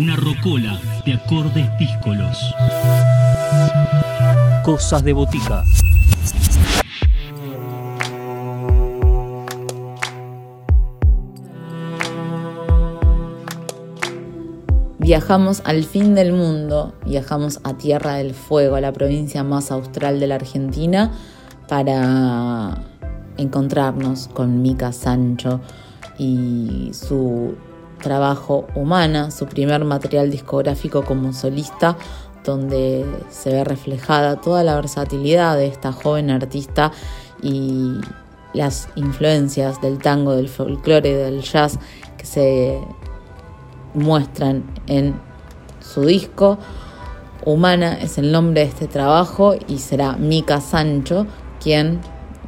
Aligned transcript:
Una 0.00 0.16
rocola 0.16 0.80
de 1.04 1.12
acordes 1.12 1.68
díscolos. 1.78 2.54
Cosas 4.64 5.04
de 5.04 5.12
botica. 5.12 5.62
Viajamos 14.98 15.60
al 15.66 15.84
fin 15.84 16.14
del 16.14 16.32
mundo, 16.32 16.94
viajamos 17.04 17.60
a 17.64 17.74
Tierra 17.74 18.14
del 18.14 18.32
Fuego, 18.32 18.76
a 18.76 18.80
la 18.80 18.94
provincia 18.94 19.44
más 19.44 19.70
austral 19.70 20.18
de 20.18 20.28
la 20.28 20.36
Argentina, 20.36 21.12
para 21.68 22.84
encontrarnos 23.36 24.28
con 24.28 24.62
Mika 24.62 24.92
Sancho 24.92 25.60
y 26.16 26.88
su 26.94 27.54
trabajo 28.00 28.66
Humana, 28.74 29.30
su 29.30 29.46
primer 29.46 29.84
material 29.84 30.30
discográfico 30.30 31.04
como 31.04 31.32
solista, 31.32 31.96
donde 32.44 33.04
se 33.30 33.50
ve 33.50 33.64
reflejada 33.64 34.40
toda 34.40 34.64
la 34.64 34.74
versatilidad 34.74 35.56
de 35.56 35.66
esta 35.66 35.92
joven 35.92 36.30
artista 36.30 36.90
y 37.42 38.00
las 38.52 38.88
influencias 38.96 39.80
del 39.80 39.98
tango, 39.98 40.34
del 40.34 40.48
folclore 40.48 41.14
del 41.14 41.42
jazz 41.42 41.78
que 42.16 42.26
se 42.26 42.80
muestran 43.94 44.64
en 44.86 45.14
su 45.80 46.02
disco. 46.02 46.58
Humana 47.44 47.94
es 47.94 48.18
el 48.18 48.32
nombre 48.32 48.62
de 48.62 48.66
este 48.66 48.86
trabajo 48.86 49.54
y 49.66 49.78
será 49.78 50.16
Mika 50.16 50.60
Sancho 50.60 51.26
quien 51.62 52.00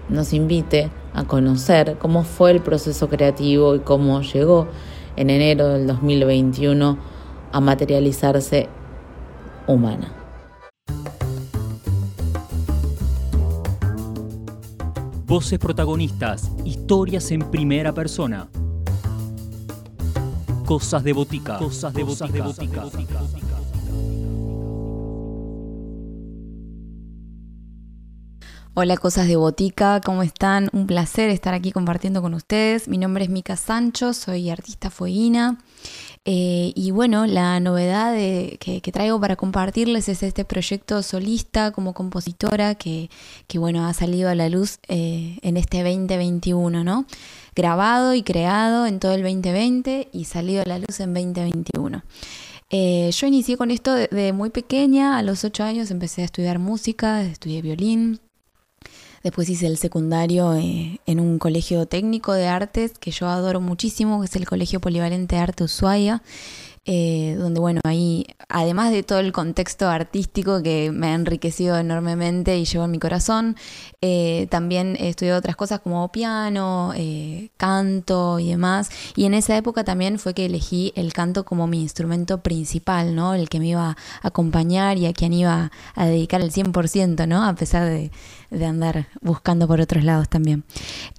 nos 0.09 0.33
invite 0.33 0.91
a 1.15 1.25
conocer 1.25 1.97
cómo 1.99 2.25
fue 2.25 2.51
el 2.51 2.61
proceso 2.61 3.09
creativo 3.09 3.75
y 3.75 3.81
cómo 3.81 4.21
llegó 4.23 4.69
en 5.17 5.31
enero 5.31 5.69
del 5.69 5.87
2021 5.87 6.99
a 7.53 7.61
materializarse 7.61 8.69
humana. 9.67 10.13
Voces 15.27 15.59
protagonistas, 15.59 16.51
historias 16.65 17.31
en 17.31 17.41
primera 17.51 17.93
persona. 17.93 18.49
Cosas 20.67 21.03
de 21.05 21.13
botica. 21.13 21.59
Cosas 21.59 21.95
de 21.95 22.03
botica. 22.03 22.83
Hola 28.75 28.97
Cosas 28.97 29.29
de 29.29 29.37
Botica, 29.37 30.01
¿cómo 30.01 30.23
están? 30.23 30.71
Un 30.73 30.87
placer 30.87 31.29
estar 31.29 31.53
aquí 31.53 31.73
compartiendo 31.73 32.23
con 32.23 32.33
ustedes. 32.33 32.89
Mi 32.89 32.97
nombre 32.97 33.25
es 33.25 33.29
Mica 33.29 33.55
Sancho, 33.55 34.15
soy 34.15 34.49
artista 34.49 34.89
fueguina. 34.89 35.59
Eh, 36.25 36.73
y 36.75 36.91
bueno, 36.91 37.27
la 37.27 37.61
novedad 37.61 38.15
que, 38.15 38.81
traigo 38.91 39.21
para 39.21 39.37
compartirles 39.37 40.09
es 40.09 40.23
este 40.23 40.47
proyecto 40.47 41.03
solista 41.03 41.73
como 41.73 41.93
compositora 41.93 42.75
que, 42.75 43.11
bueno, 43.57 43.87
ha 43.87 43.93
salido 43.93 44.31
a 44.31 44.35
la 44.35 44.49
luz 44.49 44.79
eh, 44.89 45.39
en 45.43 45.59
este 45.59 45.83
2021, 45.83 46.83
¿no? 46.83 47.05
Grabado 47.55 48.15
y 48.15 48.23
creado 48.23 48.87
en 48.87 49.01
todo 49.01 49.13
el 49.13 49.23
2020 49.23 50.09
y 50.15 50.25
salido 50.25 50.63
a 50.63 50.65
la 50.65 50.79
luz 50.79 50.99
en 50.99 51.13
2021. 51.13 52.03
Eh, 52.71 53.11
yo 53.13 53.27
inicié 53.27 53.59
con 53.59 53.71
esto 53.71 53.93
de, 53.93 54.33
muy 54.33 54.49
pequeña, 54.49 55.19
a 55.19 55.23
los 55.23 55.45
8 55.45 55.63
años 55.63 55.91
empecé 55.91 56.23
a 56.23 56.25
estudiar 56.25 56.59
música, 56.59 57.21
estudié 57.23 57.61
violín, 57.61 58.19
Después 59.23 59.49
hice 59.49 59.67
el 59.67 59.77
secundario 59.77 60.55
eh, 60.55 61.01
en 61.07 61.21
un 61.21 61.39
colegio 61.39 61.87
técnico 61.87 62.33
de 62.33 62.49
artes 62.49 62.93
que 62.99 63.11
yo 63.11 63.29
adoro 63.29 63.61
muchísimo, 63.61 64.21
que 64.21 64.27
es 64.27 64.37
el 64.37 64.47
Colegio 64.47 64.81
Polivalente 64.81 65.37
de 65.37 65.43
Arte 65.43 65.65
Ushuaia. 65.65 66.23
Eh, 66.85 67.37
donde 67.39 67.61
bueno, 67.61 67.81
ahí, 67.85 68.27
además 68.49 68.91
de 68.91 69.05
todo 69.05 69.21
el 69.21 69.31
contexto 69.31 69.89
artístico 69.89 70.65
que 70.65 70.91
me 70.91 71.07
ha 71.09 71.15
enriquecido 71.15 71.79
enormemente 71.79 72.59
y 72.59 72.65
llevo 72.65 72.87
en 72.87 72.91
mi 72.91 72.99
corazón, 72.99 73.57
eh, 74.01 74.49
también 74.51 74.97
he 74.99 75.09
estudiado 75.09 75.39
otras 75.39 75.55
cosas 75.55 75.79
como 75.79 76.11
piano, 76.11 76.93
eh, 76.97 77.51
canto 77.57 78.41
y 78.41 78.49
demás. 78.49 78.91
Y 79.15 79.27
en 79.27 79.35
esa 79.35 79.57
época 79.57 79.85
también 79.85 80.19
fue 80.19 80.35
que 80.35 80.47
elegí 80.47 80.93
el 80.97 81.13
canto 81.13 81.45
como 81.45 81.69
mi 81.69 81.81
instrumento 81.81 82.43
principal, 82.43 83.15
¿no? 83.15 83.35
El 83.35 83.49
que 83.49 83.61
me 83.61 83.69
iba 83.69 83.91
a 83.91 83.97
acompañar 84.23 84.99
y 84.99 85.07
a 85.07 85.13
quien 85.13 85.35
iba 85.35 85.71
a 85.95 86.07
dedicar 86.07 86.41
el 86.41 86.51
100%, 86.51 87.29
¿no? 87.29 87.45
A 87.45 87.55
pesar 87.55 87.85
de, 87.85 88.11
de 88.53 88.67
andar 88.67 89.09
buscando 89.21 89.67
por 89.67 89.81
otros 89.81 90.05
lados 90.05 90.29
también. 90.29 90.65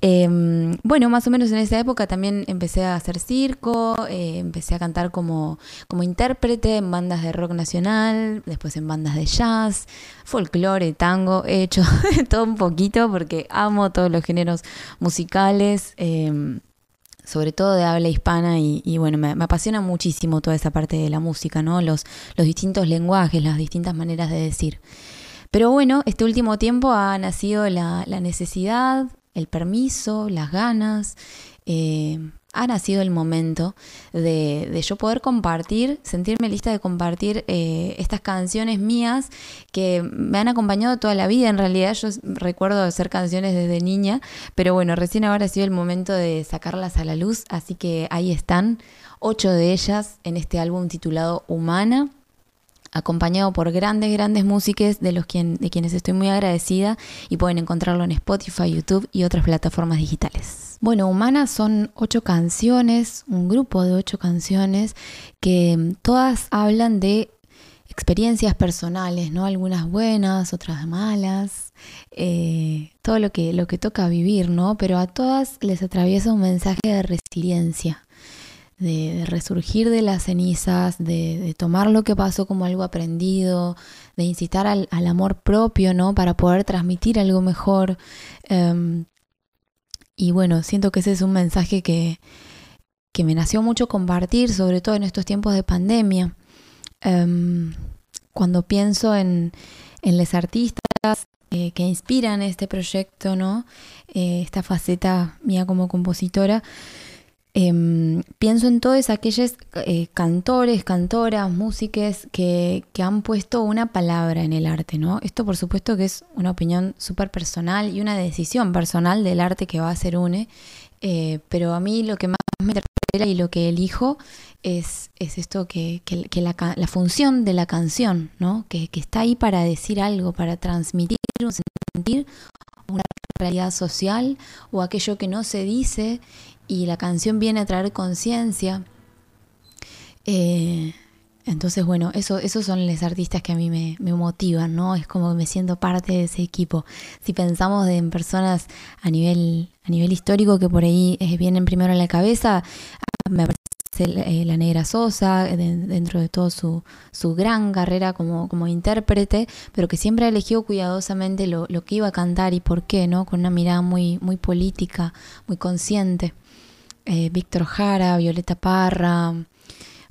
Em, 0.01 0.77
bueno, 0.83 1.09
más 1.09 1.27
o 1.27 1.29
menos 1.29 1.51
en 1.51 1.57
esa 1.57 1.79
época 1.79 2.07
también 2.07 2.45
empecé 2.47 2.83
a 2.85 2.95
hacer 2.95 3.19
circo, 3.19 3.95
empecé 4.07 4.75
a 4.75 4.79
cantar 4.79 5.11
como 5.11 5.43
como, 5.87 6.03
intérprete 6.03 6.77
en 6.77 6.91
bandas 6.91 7.21
de 7.23 7.31
rock 7.31 7.51
nacional, 7.51 8.43
después 8.45 8.75
en 8.77 8.87
bandas 8.87 9.15
de 9.15 9.25
jazz, 9.25 9.87
folclore, 10.25 10.93
tango. 10.93 11.43
He 11.45 11.63
hecho 11.63 11.83
todo 12.29 12.43
un 12.43 12.55
poquito 12.55 13.09
porque 13.11 13.47
amo 13.49 13.91
todos 13.91 14.11
los 14.11 14.23
géneros 14.23 14.63
musicales. 14.99 15.93
Em, 15.97 16.59
sobre 17.25 17.53
todo 17.53 17.75
de 17.75 17.85
habla 17.85 18.09
hispana 18.09 18.59
y, 18.59 18.97
bueno, 18.97 19.17
me, 19.17 19.31
apasiona 19.31 19.79
muchísimo 19.79 20.41
toda 20.41 20.57
esa 20.57 20.71
parte 20.71 20.97
de 20.97 21.09
la 21.09 21.21
música, 21.21 21.61
¿no? 21.61 21.81
Los, 21.81 22.03
los 22.35 22.45
distintos 22.45 22.85
lenguajes, 22.89 23.41
las 23.41 23.55
distintas 23.55 23.95
maneras 23.95 24.29
de 24.29 24.41
decir. 24.41 24.81
Pero 25.53 25.69
bueno, 25.69 26.01
este 26.07 26.23
último 26.23 26.57
tiempo 26.57 26.93
ha 26.93 27.15
nacido 27.19 27.69
la, 27.69 28.05
necesidad, 28.07 29.05
el 29.35 29.45
permiso, 29.45 30.27
las 30.27 30.51
ganas, 30.51 31.15
eh, 31.67 32.17
ha 32.53 32.65
nacido 32.65 33.03
el 33.03 33.11
momento 33.11 33.75
de, 34.13 34.83
yo 34.83 34.95
poder 34.95 35.21
compartir, 35.21 35.99
sentirme 36.01 36.49
lista 36.49 36.71
de 36.71 36.79
compartir 36.79 37.45
eh, 37.47 37.93
estas 37.99 38.19
canciones 38.21 38.79
mías 38.79 39.29
que 39.71 40.01
me 40.01 40.39
han 40.39 40.47
acompañado 40.47 40.97
toda 40.97 41.13
la 41.13 41.27
vida. 41.27 41.49
En 41.49 41.59
realidad 41.59 41.93
yo 41.93 42.09
recuerdo 42.23 42.81
hacer 42.81 43.11
canciones 43.11 43.53
desde 43.53 43.79
niña, 43.79 44.21
pero 44.55 44.73
bueno, 44.73 44.95
recién 44.95 45.23
ahora 45.23 45.45
ha 45.45 45.49
sido 45.49 45.65
el 45.65 45.71
momento 45.71 46.13
de 46.13 46.43
sacarlas 46.49 46.97
a 46.97 47.05
la 47.05 47.15
luz, 47.15 47.43
así 47.49 47.75
que 47.75 48.07
ahí 48.09 48.31
están, 48.31 48.79
ocho 49.19 49.51
de 49.51 49.71
ellas 49.71 50.17
en 50.23 50.35
este 50.35 50.57
álbum 50.57 50.87
titulado 50.87 51.43
Humana 51.47 52.09
acompañado 52.93 53.51
por 53.53 53.71
grandes, 53.71 54.11
grandes 54.13 54.45
músicos 54.45 54.99
de, 54.99 55.11
los 55.11 55.25
quien, 55.25 55.55
de 55.55 55.69
quienes 55.69 55.93
estoy 55.93 56.13
muy 56.13 56.29
agradecida 56.29 56.97
y 57.29 57.37
pueden 57.37 57.57
encontrarlo 57.57 58.03
en 58.03 58.11
Spotify, 58.11 58.71
YouTube 58.71 59.07
y 59.11 59.23
otras 59.23 59.43
plataformas 59.43 59.97
digitales. 59.97 60.77
Bueno, 60.79 61.07
Humana 61.07 61.47
son 61.47 61.91
ocho 61.95 62.21
canciones, 62.21 63.23
un 63.27 63.47
grupo 63.47 63.83
de 63.83 63.93
ocho 63.93 64.17
canciones 64.17 64.95
que 65.39 65.95
todas 66.01 66.47
hablan 66.51 66.99
de 66.99 67.29
experiencias 67.87 68.55
personales, 68.55 69.31
¿no? 69.31 69.45
Algunas 69.45 69.89
buenas, 69.89 70.51
otras 70.51 70.87
malas, 70.87 71.73
eh, 72.11 72.91
todo 73.01 73.19
lo 73.19 73.31
que, 73.31 73.53
lo 73.53 73.67
que 73.67 73.77
toca 73.77 74.07
vivir, 74.09 74.49
¿no? 74.49 74.75
Pero 74.77 74.97
a 74.97 75.07
todas 75.07 75.57
les 75.61 75.83
atraviesa 75.83 76.33
un 76.33 76.41
mensaje 76.41 76.79
de 76.83 77.03
resiliencia 77.03 78.03
de, 78.83 79.25
resurgir 79.25 79.89
de 79.89 80.01
las 80.01 80.23
cenizas, 80.23 80.97
de, 80.99 81.55
tomar 81.57 81.89
lo 81.89 82.03
que 82.03 82.15
pasó 82.15 82.45
como 82.45 82.65
algo 82.65 82.83
aprendido, 82.83 83.75
de 84.15 84.23
incitar 84.25 84.67
al, 84.67 84.87
amor 85.07 85.41
propio, 85.41 85.93
¿no? 85.93 86.13
Para 86.13 86.35
poder 86.35 86.63
transmitir 86.63 87.19
algo 87.19 87.41
mejor. 87.41 87.97
Em, 88.43 89.05
y 90.15 90.31
bueno, 90.31 90.61
siento 90.63 90.91
que 90.91 90.99
ese 90.99 91.13
es 91.13 91.21
un 91.21 91.31
mensaje 91.31 91.81
que, 91.81 92.19
que, 93.11 93.23
me 93.23 93.35
nació 93.35 93.61
mucho 93.61 93.87
compartir, 93.87 94.53
sobre 94.53 94.81
todo 94.81 94.95
en 94.95 95.03
estos 95.03 95.25
tiempos 95.25 95.53
de 95.53 95.63
pandemia. 95.63 96.35
Em, 97.01 97.73
cuando 98.33 98.63
pienso 98.63 99.15
en, 99.15 99.51
en 100.01 100.17
los 100.17 100.33
artistas 100.33 101.27
eh, 101.55 101.71
que 101.71 101.83
inspiran 101.83 102.41
este 102.41 102.67
proyecto, 102.67 103.35
¿no? 103.35 103.65
Eh, 104.07 104.41
esta 104.41 104.63
faceta 104.63 105.37
mía 105.43 105.67
como 105.67 105.87
compositora, 105.87 106.63
Em, 107.55 108.23
pienso 108.39 108.67
en 108.67 108.79
todos 108.79 109.11
aquellos 109.11 109.53
eh, 109.85 110.07
cantores, 110.15 110.83
cantoras, 110.83 111.51
músicos 111.51 112.27
que, 112.31 112.83
han 112.97 113.21
puesto 113.21 113.61
una 113.61 113.91
palabra 113.93 114.43
en 114.43 114.53
el 114.53 114.65
arte, 114.65 114.97
¿no? 114.97 115.19
Esto 115.21 115.45
por 115.45 115.55
supuesto 115.55 115.95
que 115.95 116.05
es 116.05 116.25
una 116.33 116.49
opinión 116.49 116.95
súper 116.97 117.29
personal 117.29 117.95
y 117.95 118.01
una 118.01 118.17
decisión 118.17 118.71
personal 118.73 119.23
del 119.23 119.39
arte 119.39 119.67
que 119.67 119.79
va 119.79 119.91
a 119.91 119.95
ser 119.95 120.17
UNE, 120.17 120.47
eh, 121.01 121.41
pero 121.47 121.75
a 121.75 121.79
mí 121.79 122.01
lo 122.01 122.17
que 122.17 122.27
más 122.27 122.37
me 122.59 122.69
interpela 122.71 123.31
y 123.31 123.35
lo 123.35 123.51
que 123.51 123.69
elijo 123.69 124.17
es, 124.63 125.11
es 125.19 125.37
esto 125.37 125.67
que, 125.67 126.01
la, 126.33 126.87
función 126.87 127.45
de 127.45 127.53
la 127.53 127.67
canción, 127.67 128.31
¿no? 128.39 128.65
Que, 128.67 128.87
que 128.87 128.99
está 128.99 129.19
ahí 129.19 129.35
para 129.35 129.61
decir 129.63 130.01
algo, 130.01 130.33
para 130.33 130.57
transmitir 130.57 131.17
un 131.43 131.51
sentir, 131.51 132.25
una 132.87 133.03
realidad 133.39 133.71
social 133.71 134.37
o 134.71 134.81
aquello 134.81 135.17
que 135.17 135.27
no 135.27 135.43
se 135.43 135.63
dice 135.63 136.19
y 136.67 136.85
la 136.85 136.97
canción 136.97 137.39
viene 137.39 137.59
a 137.59 137.65
traer 137.65 137.91
conciencia. 137.91 138.83
Eh, 140.25 140.93
entonces, 141.45 141.85
bueno, 141.85 142.11
eso, 142.13 142.37
esos 142.37 142.65
son 142.65 142.87
los 142.87 143.03
artistas 143.03 143.41
que 143.41 143.51
a 143.51 143.55
mí 143.55 143.69
me, 143.69 144.13
motivan, 144.13 144.75
¿no? 144.75 144.95
Es 144.95 145.07
como 145.07 145.29
que 145.29 145.35
me 145.35 145.45
siento 145.45 145.75
parte 145.75 146.13
de 146.13 146.23
ese 146.23 146.41
equipo. 146.41 146.85
Si 147.21 147.33
pensamos 147.33 147.87
en 147.89 148.09
personas 148.09 148.67
a 149.01 149.09
nivel, 149.09 149.69
a 149.83 149.89
nivel 149.89 150.13
histórico 150.13 150.57
que 150.57 150.69
por 150.69 150.83
ahí 150.83 151.17
eh, 151.19 151.37
vienen 151.37 151.65
primero 151.65 151.91
a 151.91 151.95
la 151.95 152.07
cabeza, 152.07 152.63
me 153.29 153.45
parece 153.45 153.63
eh, 154.25 154.45
la 154.45 154.55
Negra 154.55 154.85
Sosa, 154.85 155.43
dentro 155.43 156.21
de 156.21 156.29
toda 156.29 156.49
su, 156.49 156.83
su, 157.11 157.35
gran 157.35 157.73
carrera 157.73 158.13
como, 158.13 158.47
como, 158.47 158.67
intérprete, 158.67 159.47
pero 159.73 159.87
que 159.89 159.97
siempre 159.97 160.25
ha 160.25 160.29
elegido 160.29 160.63
cuidadosamente 160.63 161.45
lo, 161.47 161.65
lo, 161.69 161.83
que 161.83 161.95
iba 161.95 162.07
a 162.07 162.11
cantar 162.11 162.53
y 162.53 162.61
por 162.61 162.83
qué, 162.83 163.07
¿no? 163.07 163.25
Con 163.25 163.41
una 163.41 163.49
mirada 163.49 163.81
muy, 163.81 164.17
muy 164.21 164.37
política, 164.37 165.13
muy 165.47 165.57
consciente. 165.57 166.33
Eh, 167.05 167.29
Víctor 167.31 167.65
Jara, 167.65 168.15
Violeta 168.17 168.55
Parra, 168.55 169.33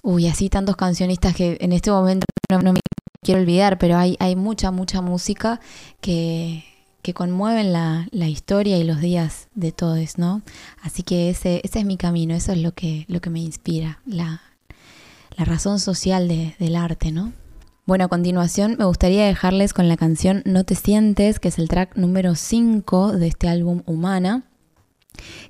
uy, 0.02 0.26
así 0.26 0.50
tantos 0.50 0.76
cancionistas 0.76 1.34
que 1.34 1.56
en 1.60 1.72
este 1.72 1.90
momento 1.90 2.26
no, 2.50 2.72
me 2.72 2.80
quiero 3.22 3.40
olvidar, 3.40 3.78
pero 3.78 3.96
hay, 3.96 4.16
hay 4.20 4.36
mucha, 4.36 4.70
mucha 4.70 5.00
música 5.00 5.60
que, 6.00 6.64
que 7.00 7.14
conmueven 7.14 7.72
la, 7.72 8.08
la, 8.10 8.28
historia 8.28 8.76
y 8.76 8.84
los 8.84 9.00
días 9.00 9.48
de 9.54 9.72
todos, 9.72 10.18
¿no? 10.18 10.42
Así 10.82 11.02
que 11.02 11.30
ese, 11.30 11.62
ese 11.64 11.78
es 11.78 11.86
mi 11.86 11.96
camino, 11.96 12.34
eso 12.34 12.52
es 12.52 12.58
lo 12.58 12.72
que, 12.72 13.06
lo 13.08 13.20
que 13.20 13.30
me 13.30 13.40
inspira, 13.40 14.00
la, 14.04 14.42
la 15.36 15.44
razón 15.46 15.80
social 15.80 16.28
de, 16.28 16.56
del 16.58 16.76
arte, 16.76 17.10
¿no? 17.10 17.32
Bueno, 17.86 18.04
a 18.04 18.08
continuación 18.08 18.76
me 18.78 18.84
gustaría 18.84 19.26
dejarles 19.26 19.72
con 19.72 19.88
la 19.88 19.96
canción 19.96 20.42
No 20.44 20.62
te 20.62 20.76
sientes, 20.76 21.40
que 21.40 21.48
es 21.48 21.58
el 21.58 21.68
track 21.68 21.96
número 21.96 22.34
5 22.34 23.12
de 23.12 23.26
este 23.26 23.48
álbum 23.48 23.82
Humana 23.86 24.44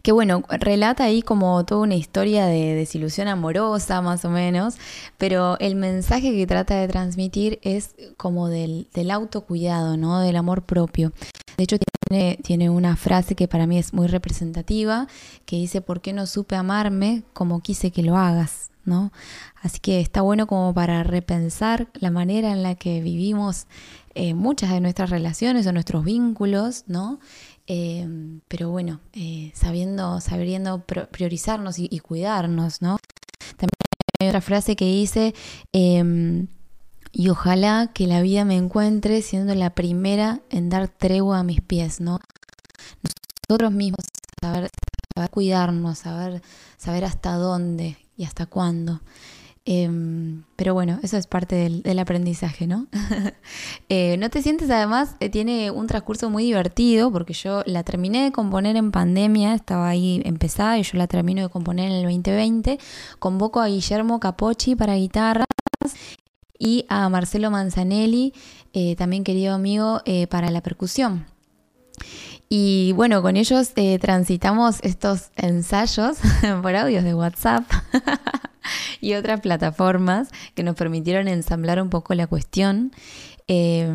que 0.03 0.13
bueno, 0.13 0.43
relata 0.49 1.05
ahí 1.05 1.23
como 1.23 1.65
toda 1.65 1.83
una 1.83 1.95
historia 1.95 2.47
de 2.47 2.75
desilusión 2.75 3.29
amorosa 3.29 4.01
más 4.03 4.25
o 4.25 4.31
menos, 4.31 4.77
pero 5.19 5.57
el 5.61 5.77
mensaje 5.77 6.33
que 6.33 6.47
trata 6.47 6.77
de 6.77 6.89
transmitir 6.89 7.59
es 7.63 7.95
como 8.17 8.49
del, 8.49 8.89
del 8.93 9.11
autocuidado, 9.11 9.97
¿no? 9.97 10.21
Del 10.21 10.37
amor 10.37 10.63
propio. 10.63 11.13
De 11.57 11.65
hecho, 11.65 11.77
tiene, 12.43 12.71
una 12.71 12.97
frase 12.97 13.35
que 13.35 13.49
para 13.49 13.67
mí 13.67 13.79
es 13.79 13.95
muy 13.95 14.07
representativa, 14.07 15.07
que 15.47 15.57
dice, 15.57 15.81
¿por 15.81 16.01
qué 16.01 16.13
no 16.13 16.27
supe 16.27 16.57
amarme 16.57 17.23
como 17.33 17.61
quise 17.61 17.91
que 17.91 18.03
lo 18.03 18.17
hagas? 18.17 18.71
¿no? 18.85 19.13
Así 19.63 19.79
que 19.79 20.01
está 20.01 20.23
bueno 20.23 20.49
como 20.49 20.75
para 20.75 21.05
repensar 21.05 21.89
la 21.95 22.11
manera 22.11 22.51
en 22.51 22.65
la 22.65 22.75
que 22.75 23.01
vivimos 23.01 23.67
eh, 24.15 24.35
muchas 24.35 24.71
de 24.71 24.81
nuestras 24.81 25.11
relaciones 25.11 25.67
o 25.67 25.73
nuestros 25.73 26.05
vínculos, 26.05 26.85
¿no? 26.89 27.21
Eh, 27.67 28.07
pero 28.49 28.71
bueno, 28.71 29.01
eh, 29.13 29.53
sabiendo, 29.55 30.21
sabiendo 30.21 30.85
priorizarnos 30.85 31.79
y, 31.79 31.99
cuidarnos, 32.01 32.83
¿no? 32.83 32.99
También 33.57 33.71
hay 34.21 34.29
otra 34.29 34.41
frase 34.41 34.77
que 34.77 34.85
dice, 34.85 35.35
em, 35.73 36.49
y 37.13 37.29
ojalá 37.29 37.91
que 37.95 38.07
la 38.07 38.23
vida 38.23 38.45
me 38.45 38.57
encuentre 38.57 39.23
siendo 39.23 39.55
la 39.55 39.71
primera 39.75 40.41
en 40.51 40.71
dar 40.71 40.89
tregua 40.89 41.39
a 41.41 41.45
mis 41.45 41.61
pies, 41.61 42.01
¿no? 42.01 42.19
Nosotros 43.49 43.73
mismos 43.73 44.05
saber, 44.41 44.71
saber 45.15 45.31
cuidarnos, 45.31 45.99
saber, 45.99 46.43
saber 46.79 47.05
hasta 47.05 47.35
dónde 47.35 47.99
y 48.17 48.25
hasta 48.25 48.47
cuándo. 48.47 49.01
Em, 49.65 50.43
pero 50.57 50.75
bueno, 50.75 50.99
eso 51.05 51.17
es 51.17 51.29
parte 51.29 51.55
del, 51.85 51.99
aprendizaje, 51.99 52.67
¿no? 52.67 52.87
Eh, 53.89 54.17
no 54.19 54.31
te 54.31 54.41
sientes, 54.43 54.71
además, 54.71 55.17
eh, 55.21 55.29
tiene 55.29 55.71
un 55.71 55.87
transcurso 55.87 56.31
muy 56.31 56.45
divertido, 56.45 57.13
porque 57.13 57.35
yo 57.35 57.63
la 57.67 57.83
terminé 57.83 58.25
de 58.25 58.33
componer 58.33 58.77
en 58.77 58.91
pandemia, 58.91 59.55
estaba 59.55 59.89
ahí 59.89 60.23
empezada 60.25 60.79
y 60.79 60.83
yo 60.83 60.97
la 60.97 61.07
termino 61.07 61.43
de 61.43 61.51
componer 61.51 61.91
en 61.91 61.97
el 61.97 62.03
2020. 62.05 62.79
Convoco 63.19 63.61
a 63.61 63.67
Guillermo 63.67 64.19
Capocci 64.19 64.77
para 64.77 64.95
guitarras 64.95 65.45
y 66.59 66.87
a 66.89 67.09
Marcelo 67.11 67.51
Manzanelli, 67.51 68.33
eh, 68.73 68.97
también 68.97 69.25
querido 69.25 69.55
amigo, 69.55 70.01
para 70.31 70.51
la 70.51 70.63
percusión. 70.63 71.27
Y 72.49 72.93
bueno, 72.93 73.21
con 73.21 73.37
ellos 73.37 73.73
transitamos 74.01 74.79
estos 74.83 75.31
ensayos 75.37 76.17
por 76.63 76.75
audios 76.77 77.05
de 77.05 77.15
WhatsApp. 77.15 77.65
y 79.03 79.15
otras 79.15 79.41
plataformas 79.41 80.31
que 80.55 80.63
nos 80.63 80.77
permitieron 80.77 81.29
ensamblar 81.29 81.83
un 81.83 81.91
poco 81.91 82.15
la 82.15 82.27
cuestión. 82.27 82.93
Eh, 83.49 83.91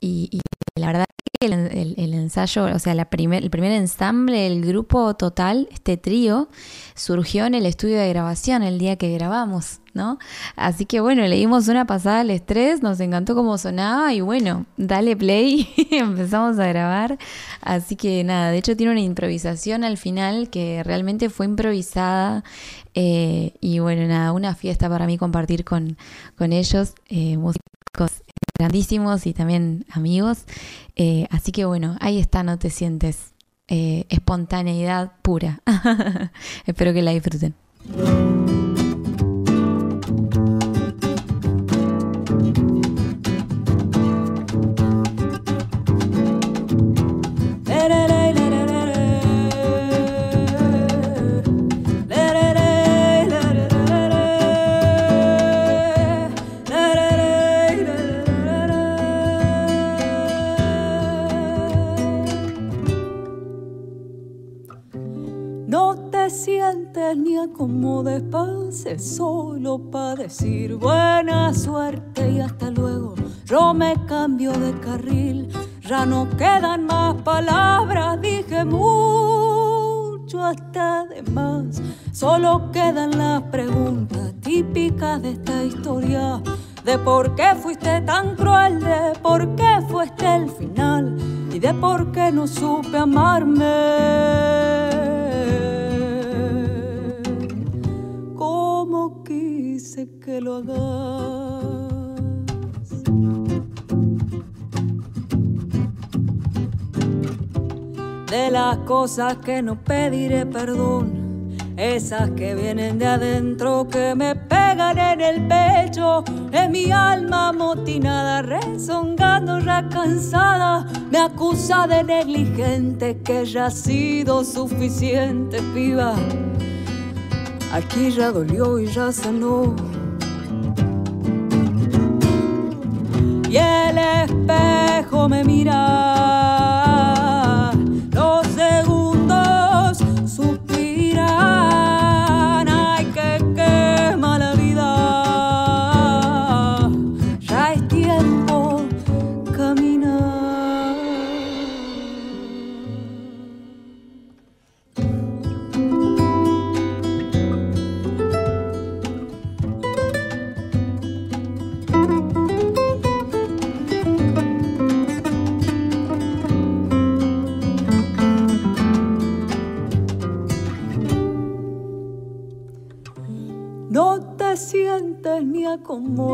y, 0.00 0.40
la 0.74 0.88
verdad 0.88 1.06
que 1.40 1.46
el, 1.46 2.14
ensayo, 2.14 2.64
o 2.64 2.78
sea, 2.78 2.94
la 2.94 3.06
primer, 3.06 3.42
el 3.42 3.50
primer 3.50 3.72
ensamble, 3.72 4.46
el 4.46 4.64
grupo 4.64 5.14
total, 5.14 5.68
este 5.72 5.96
trío, 5.96 6.48
surgió 6.94 7.46
en 7.46 7.54
el 7.54 7.66
estudio 7.66 7.98
de 7.98 8.08
grabación 8.08 8.62
el 8.62 8.78
día 8.78 8.96
que 8.96 9.12
grabamos, 9.12 9.80
¿no? 9.94 10.18
Así 10.54 10.84
que 10.84 11.00
bueno, 11.00 11.26
le 11.26 11.36
dimos 11.36 11.68
una 11.68 11.86
pasada 11.86 12.20
al 12.20 12.30
estrés, 12.30 12.82
nos 12.82 13.00
encantó 13.00 13.34
cómo 13.34 13.56
sonaba 13.56 14.12
y 14.12 14.20
bueno, 14.20 14.66
dale 14.76 15.16
play, 15.16 15.68
empezamos 15.90 16.58
a 16.58 16.66
grabar. 16.66 17.18
Así 17.62 17.96
que 17.96 18.22
nada, 18.22 18.50
de 18.50 18.58
hecho 18.58 18.76
tiene 18.76 18.92
una 18.92 19.00
improvisación 19.00 19.82
al 19.84 19.96
final 19.96 20.50
que 20.50 20.82
realmente 20.84 21.30
fue 21.30 21.46
improvisada. 21.46 22.44
Eh, 22.98 23.52
y 23.60 23.78
bueno, 23.78 24.08
nada, 24.08 24.32
una 24.32 24.54
fiesta 24.54 24.88
para 24.88 25.06
mí 25.06 25.18
compartir 25.18 25.64
con, 25.64 25.98
con 26.34 26.52
ellos, 26.54 26.94
eh, 27.08 27.36
músicos 27.36 28.22
grandísimos 28.58 29.26
y 29.26 29.34
también 29.34 29.84
amigos. 29.90 30.44
Eh, 30.96 31.28
así 31.30 31.52
que 31.52 31.66
bueno, 31.66 31.96
ahí 32.00 32.18
está, 32.18 32.42
no 32.42 32.58
te 32.58 32.70
sientes. 32.70 33.34
espontaneidad 33.68 35.12
pura. 35.22 35.60
Espero 36.66 36.92
que 36.94 37.02
la 37.02 37.10
disfruten. 37.10 37.54
Decir 70.36 70.76
buena 70.76 71.54
suerte 71.54 72.30
y 72.30 72.40
hasta 72.40 72.70
luego. 72.70 73.14
Yo 73.46 73.72
me 73.72 73.94
cambio 74.06 74.52
de 74.52 74.78
carril, 74.80 75.48
ya 75.80 76.04
no 76.04 76.28
quedan 76.36 76.84
más 76.84 77.14
palabras, 77.22 78.20
dije 78.20 78.64
mucho 78.64 80.44
hasta 80.44 81.06
de 81.06 81.22
más. 81.30 81.80
Solo 82.12 82.70
quedan 82.70 83.16
las 83.16 83.42
preguntas 83.44 84.34
típicas 84.42 85.22
de 85.22 85.32
esta 85.32 85.64
historia. 85.64 86.42
De 86.84 86.98
por 86.98 87.34
qué 87.34 87.54
fuiste 87.60 88.02
tan 88.02 88.36
cruel, 88.36 88.78
de 88.80 89.18
por 89.22 89.56
qué 89.56 89.78
fue 89.88 90.04
este 90.04 90.36
el 90.36 90.50
final 90.50 91.16
y 91.50 91.58
de 91.58 91.72
por 91.74 92.12
qué 92.12 92.30
no 92.30 92.46
supe 92.46 92.98
amarme. 92.98 94.36
Que 100.24 100.40
lo 100.40 100.56
hagas. 100.56 100.76
De 108.30 108.50
las 108.50 108.78
cosas 108.78 109.36
que 109.44 109.60
no 109.60 109.78
pediré 109.84 110.46
perdón, 110.46 111.56
esas 111.76 112.30
que 112.30 112.54
vienen 112.54 112.98
de 112.98 113.06
adentro, 113.06 113.86
que 113.86 114.14
me 114.14 114.34
pegan 114.34 114.98
en 114.98 115.20
el 115.20 115.46
pecho, 115.46 116.24
en 116.52 116.72
mi 116.72 116.90
alma 116.90 117.52
motinada, 117.52 118.40
rezongando 118.40 119.58
ya 119.58 119.86
cansada, 119.90 120.86
me 121.10 121.18
acusa 121.18 121.86
de 121.86 122.02
negligente 122.02 123.18
que 123.22 123.44
ya 123.44 123.66
ha 123.66 123.70
sido 123.70 124.42
suficiente, 124.42 125.60
piba 125.74 126.14
Aquí 127.76 128.10
ya 128.10 128.32
dolió 128.32 128.78
y 128.78 128.86
ya 128.86 129.12
sanó. 129.12 129.76
Y 133.50 133.56
el 133.58 133.98
espejo 133.98 135.28
me 135.28 135.44
mira. 135.44 136.15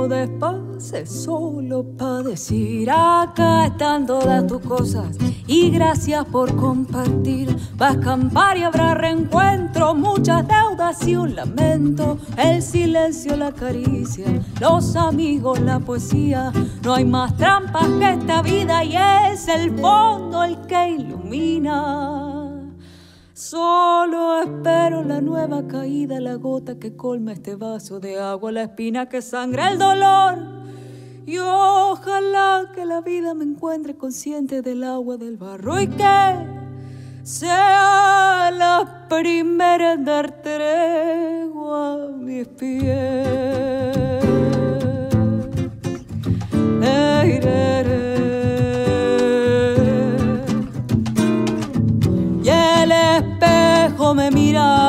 Acomodes, 0.02 0.30
pase 0.38 1.06
solo 1.06 1.84
para 1.96 2.22
decir 2.22 2.90
acá 2.90 3.66
están 3.66 4.06
todas 4.06 4.46
tus 4.46 4.60
cosas 4.60 5.16
y 5.46 5.70
gracias 5.70 6.24
por 6.26 6.54
compartir. 6.56 7.56
Va 7.80 7.88
a 7.88 7.92
escampar 7.92 8.56
y 8.56 8.62
habrá 8.62 8.94
reencuentro, 8.94 9.94
muchas 9.94 10.46
deudas 10.46 11.06
y 11.06 11.16
un 11.16 11.34
lamento. 11.34 12.18
El 12.36 12.62
silencio, 12.62 13.36
la 13.36 13.52
caricia, 13.52 14.26
los 14.60 14.96
amigos, 14.96 15.60
la 15.60 15.78
poesía. 15.78 16.52
No 16.82 16.94
hay 16.94 17.04
más 17.04 17.36
trampas 17.36 17.86
que 17.98 18.10
esta 18.10 18.42
vida 18.42 18.84
y 18.84 18.96
es 18.96 19.48
el 19.48 19.78
fondo 19.78 20.44
el 20.44 20.58
que 20.66 20.90
ilumina. 20.90 22.31
Solo 23.34 24.42
espero 24.42 25.02
la 25.02 25.22
nueva 25.22 25.66
caída, 25.66 26.20
la 26.20 26.34
gota 26.34 26.78
que 26.78 26.94
colma 26.94 27.32
este 27.32 27.54
vaso 27.54 27.98
de 27.98 28.20
agua, 28.20 28.52
la 28.52 28.64
espina 28.64 29.08
que 29.08 29.22
sangra 29.22 29.70
el 29.70 29.78
dolor. 29.78 30.36
Y 31.24 31.38
ojalá 31.38 32.72
que 32.74 32.84
la 32.84 33.00
vida 33.00 33.32
me 33.32 33.44
encuentre 33.44 33.96
consciente 33.96 34.60
del 34.60 34.84
agua 34.84 35.16
del 35.16 35.38
barro 35.38 35.80
y 35.80 35.86
que 35.86 36.34
sea 37.22 38.50
la 38.52 39.06
primera 39.08 39.94
en 39.94 40.04
dar 40.04 40.42
tregua 40.42 42.04
a 42.04 42.08
mis 42.08 42.46
pies. 42.48 43.81
Me 54.52 54.81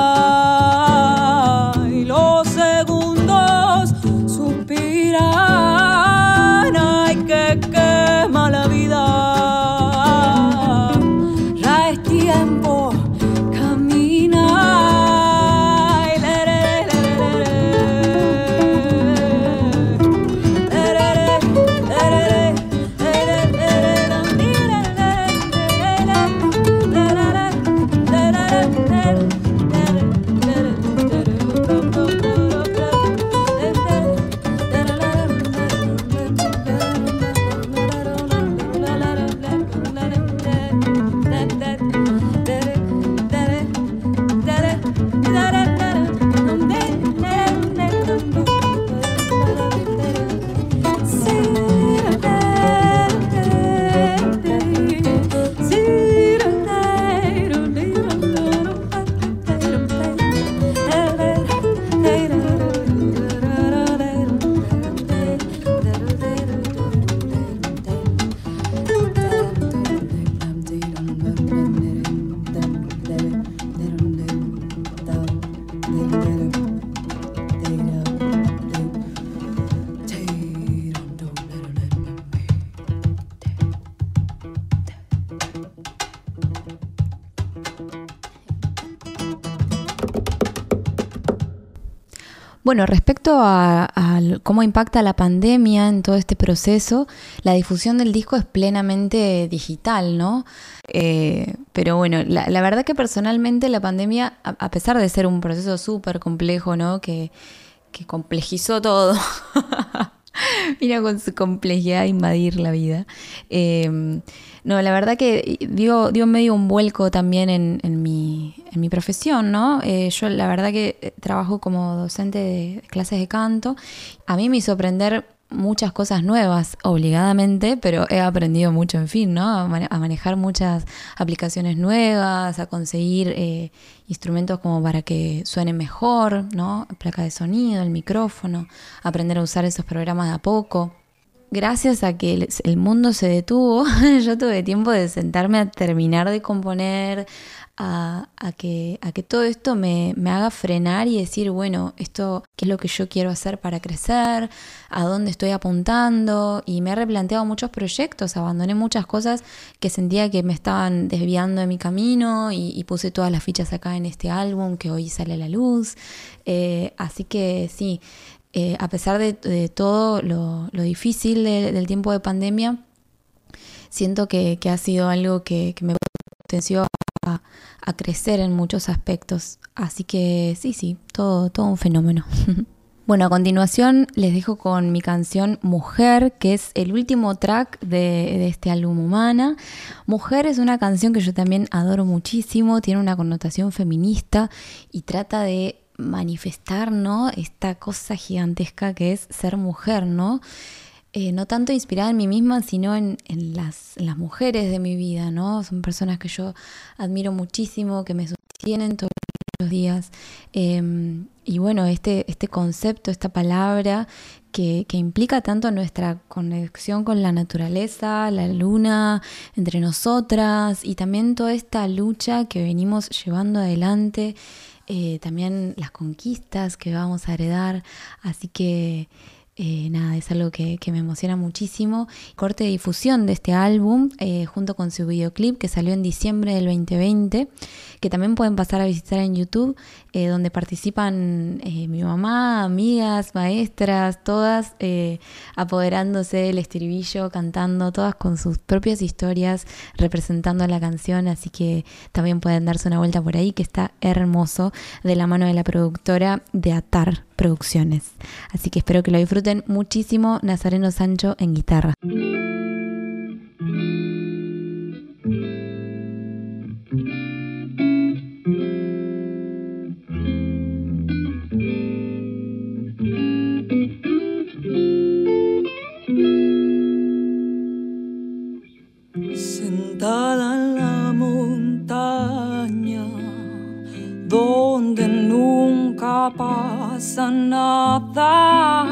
Bueno, 92.74 92.88
respecto 92.88 93.36
a, 93.36 93.88
cómo 94.42 94.64
impacta 94.64 95.04
la 95.04 95.14
pandemia 95.14 95.90
en 95.90 96.02
todo 96.02 96.16
este 96.16 96.36
proceso, 96.36 97.08
la 97.44 97.54
difusión 97.54 98.00
del 98.00 98.12
disco 98.12 98.36
es 98.36 98.46
plenamente 98.46 99.48
digital, 99.48 100.18
¿no? 100.18 100.44
Eh, 100.88 101.54
pero 101.72 101.98
bueno, 101.98 102.24
la, 102.26 102.62
verdad 102.64 102.84
que 102.84 102.96
personalmente 102.96 103.70
la 103.70 103.80
pandemia, 103.80 104.40
a, 104.44 104.72
pesar 104.72 104.98
de 104.98 105.08
ser 105.08 105.28
un 105.28 105.40
proceso 105.40 105.78
súper 105.78 106.20
complejo, 106.20 106.76
¿no? 106.76 107.00
Que, 107.00 107.30
complejizó 108.08 108.82
todo. 108.82 109.16
Mira 110.82 111.00
con 111.00 111.20
su 111.20 111.36
complejidad 111.36 112.06
invadir 112.06 112.60
la 112.60 112.72
vida. 112.72 113.06
Eh, 113.52 114.20
no, 114.64 114.82
la 114.82 114.92
verdad 114.92 115.16
que 115.16 115.60
dio, 115.70 116.12
dio 116.12 116.26
medio 116.26 116.56
un 116.56 116.68
vuelco 116.68 117.12
también 117.12 117.50
en, 117.52 118.02
mi, 118.02 118.56
en 118.74 118.82
mi 118.82 118.90
profesión, 118.90 119.52
¿no? 119.52 119.82
Eh, 119.84 120.10
yo 120.10 120.30
la 120.30 120.48
verdad 120.48 120.72
que 120.72 120.98
eh, 121.02 121.14
trabajo 121.20 121.60
como 121.60 121.96
docente 121.96 122.40
de 122.40 122.84
clases 122.90 123.20
de 123.20 123.28
canto. 123.28 123.76
A 124.26 124.36
mí 124.36 124.50
me 124.50 124.58
hizo 124.58 124.72
aprender 124.72 125.26
muchas 125.50 125.92
cosas 125.92 126.24
nuevas 126.24 126.78
obligadamente, 126.84 127.78
pero 127.78 128.06
he 128.10 128.20
aprendido 128.20 128.72
mucho, 128.72 128.98
en 128.98 129.08
fin, 129.08 129.34
¿no? 129.34 129.48
A, 129.48 129.68
manejar 129.68 130.36
muchas 130.36 130.86
aplicaciones 131.16 131.78
nuevas, 131.78 132.60
a 132.60 132.66
conseguir 132.66 133.34
eh, 133.36 133.72
instrumentos 134.08 134.60
como 134.60 134.82
para 134.82 135.04
que 135.04 135.44
suene 135.46 135.74
mejor, 135.74 136.46
¿no? 136.56 136.88
Placa 136.98 137.24
de 137.24 137.32
sonido, 137.32 137.84
el 137.84 137.92
micrófono, 137.92 138.68
aprender 139.04 139.38
a 139.38 139.44
usar 139.44 139.66
esos 139.66 139.86
programas 139.86 140.28
de 140.28 140.34
a 140.34 140.40
poco 140.40 140.94
gracias 141.54 142.04
a 142.04 142.18
que 142.18 142.50
el 142.64 142.78
mundo 142.78 143.14
se 143.14 143.28
detuvo, 143.28 143.86
yo 144.26 144.38
tuve 144.38 144.64
tiempo 144.64 144.92
de 144.92 145.08
sentarme 145.08 145.60
a 145.60 145.70
terminar 145.70 146.30
de 146.30 146.42
componer, 146.42 147.28
a, 147.76 148.28
que, 148.58 149.00
a 149.02 149.12
que 149.12 149.24
todo 149.24 149.44
esto 149.44 149.76
me, 149.76 150.14
haga 150.26 150.52
frenar 150.52 151.08
y 151.08 151.18
decir, 151.18 151.50
bueno, 151.50 151.94
esto, 151.98 152.44
¿qué 152.56 152.66
es 152.66 152.70
lo 152.70 152.78
que 152.78 152.88
yo 152.88 153.10
quiero 153.10 153.30
hacer 153.30 153.60
para 153.60 153.80
crecer? 153.80 154.50
¿A 154.90 155.04
dónde 155.04 155.32
estoy 155.32 155.50
apuntando? 155.50 156.64
Y 156.66 156.82
me 156.82 156.92
he 156.92 156.96
replanteado 156.96 157.46
muchos 157.46 157.72
proyectos, 157.72 158.38
abandoné 158.38 158.76
muchas 158.76 159.06
cosas 159.06 159.44
que 159.80 159.90
sentía 159.90 160.30
que 160.30 160.44
me 160.44 160.54
estaban 160.54 161.08
desviando 161.08 161.62
de 161.62 161.68
mi 161.68 161.78
camino 161.78 162.52
y, 162.52 162.84
puse 162.84 163.12
todas 163.12 163.32
las 163.32 163.42
fichas 163.42 163.72
acá 163.72 163.96
en 163.96 164.06
este 164.06 164.30
álbum 164.30 164.76
que 164.78 164.92
hoy 164.92 165.10
sale 165.10 165.34
a 165.34 165.38
la 165.38 165.50
luz. 165.50 165.96
Eh, 166.46 166.94
así 166.98 167.24
que 167.24 167.72
sí, 167.74 168.02
eh, 168.52 168.76
a 168.80 168.88
pesar 168.88 169.18
de, 169.18 169.34
todo 169.70 170.22
lo, 170.22 170.70
difícil 170.72 171.44
del 171.44 171.88
tiempo 171.88 172.12
de 172.12 172.20
pandemia, 172.20 172.78
siento 173.90 174.28
que, 174.28 174.60
ha 174.70 174.78
sido 174.78 175.10
algo 175.10 175.44
que, 175.44 175.74
me 175.82 175.96
potenció 176.38 176.86
a, 177.26 177.42
crecer 177.96 178.40
en 178.40 178.54
muchos 178.54 178.90
aspectos. 178.90 179.60
Así 179.76 180.04
que 180.04 180.58
sí, 180.60 180.74
sí, 180.74 180.98
todo, 181.12 181.50
todo 181.50 181.66
un 181.68 181.78
fenómeno. 181.78 182.26
bueno, 183.08 183.26
a 183.26 183.30
continuación 183.30 184.08
les 184.16 184.34
dejo 184.34 184.56
con 184.56 184.92
mi 184.92 185.02
canción 185.02 185.60
Mujer, 185.62 186.34
que 186.40 186.54
es 186.54 186.72
el 186.76 186.94
último 186.94 187.36
track 187.36 187.80
de, 187.82 187.88
de 188.38 188.48
este 188.48 188.72
álbum 188.72 189.00
Humana. 189.00 189.58
Mujer 190.06 190.46
es 190.46 190.58
una 190.58 190.78
canción 190.78 191.14
que 191.14 191.20
yo 191.20 191.34
también 191.34 191.68
adoro 191.72 192.06
muchísimo, 192.06 192.82
tiene 192.82 193.00
una 193.00 193.16
connotación 193.16 193.72
feminista 193.72 194.50
y 194.92 195.02
trata 195.02 195.44
de 195.44 195.84
manifestar, 195.98 196.92
¿no? 196.92 197.30
Esta 197.30 197.76
cosa 197.76 198.16
gigantesca 198.16 198.94
que 198.94 199.14
es 199.14 199.28
ser 199.30 199.58
mujer, 199.58 200.06
¿no? 200.06 200.42
Eh, 201.14 201.32
no 201.32 201.46
tanto 201.46 201.72
inspirada 201.72 202.10
en 202.10 202.18
mí 202.18 202.28
misma, 202.28 202.62
sino 202.64 202.96
en, 202.96 203.18
las, 203.54 203.96
mujeres 204.18 204.72
de 204.72 204.80
mi 204.80 204.96
vida, 204.96 205.30
¿no? 205.32 205.64
Son 205.64 205.82
personas 205.82 206.18
que 206.18 206.28
yo 206.28 206.54
admiro 206.98 207.32
muchísimo, 207.32 208.04
que 208.04 208.16
me 208.16 208.28
sostienen 208.28 208.98
todos 208.98 209.12
los 209.60 209.70
días. 209.70 210.12
Em, 210.54 211.28
y 211.46 211.60
bueno, 211.60 211.86
este, 211.86 212.26
este 212.30 212.48
concepto, 212.48 213.12
esta 213.12 213.30
palabra 213.30 214.08
que, 214.52 214.86
que, 214.88 214.98
implica 214.98 215.42
tanto 215.42 215.70
nuestra 215.72 216.20
conexión 216.28 217.04
con 217.04 217.22
la 217.22 217.32
naturaleza, 217.32 218.32
la 218.32 218.48
luna, 218.48 219.22
entre 219.56 219.80
nosotras, 219.80 220.84
y 220.84 220.96
también 220.96 221.36
toda 221.36 221.54
esta 221.54 221.88
lucha 221.88 222.46
que 222.46 222.64
venimos 222.64 223.10
llevando 223.10 223.60
adelante 223.60 224.36
eh, 224.88 225.20
también 225.20 225.76
las 225.78 225.92
conquistas 225.92 226.76
que 226.76 226.94
vamos 226.94 227.30
a 227.30 227.34
heredar. 227.34 227.84
Así 228.22 228.48
que 228.48 229.08
eh, 229.56 229.88
nada, 229.92 230.18
es 230.18 230.32
algo 230.32 230.50
que, 230.50 230.80
me 230.92 230.98
emociona 230.98 231.36
muchísimo. 231.36 232.08
Corte 232.36 232.64
de 232.64 232.72
difusión 232.72 233.28
de 233.28 233.34
este 233.34 233.54
álbum 233.54 234.10
eh, 234.18 234.46
junto 234.46 234.76
con 234.76 234.90
su 234.90 235.06
videoclip 235.06 235.60
que 235.60 235.68
salió 235.68 235.94
en 235.94 236.02
diciembre 236.02 236.56
del 236.56 236.66
2020, 236.66 237.48
que 238.00 238.10
también 238.10 238.34
pueden 238.34 238.56
pasar 238.56 238.82
a 238.82 238.86
visitar 238.86 239.20
en 239.20 239.36
YouTube, 239.36 239.76
eh, 240.12 240.26
donde 240.28 240.50
participan 240.50 241.62
mi 241.64 242.04
mamá, 242.04 242.64
amigas, 242.64 243.36
maestras, 243.36 244.24
todas 244.24 244.74
apoderándose 245.56 246.38
del 246.38 246.58
estribillo, 246.58 247.30
cantando, 247.30 247.92
todas 247.92 248.16
con 248.16 248.38
sus 248.38 248.58
propias 248.58 249.02
historias, 249.04 249.68
representando 249.98 250.66
la 250.66 250.80
canción, 250.80 251.28
así 251.28 251.50
que 251.52 251.86
también 252.12 252.40
pueden 252.40 252.66
darse 252.66 252.88
una 252.88 252.98
vuelta 252.98 253.22
por 253.22 253.38
ahí, 253.38 253.52
que 253.52 253.64
está 253.64 253.92
hermoso, 254.02 254.74
de 255.04 255.16
la 255.16 255.28
mano 255.28 255.46
de 255.46 255.54
la 255.54 255.64
productora 255.64 256.44
de 256.54 256.74
Atar 256.74 257.26
Producciones. 257.36 258.12
Así 258.52 258.70
que 258.70 258.80
espero 258.80 259.04
que 259.04 259.12
lo 259.12 259.18
disfruten 259.18 259.64
muchísimo. 259.68 260.40
Nazareno 260.42 260.92
Sancho 260.92 261.36
en 261.40 261.54
guitarra. 261.54 261.94
Nada 287.32 288.84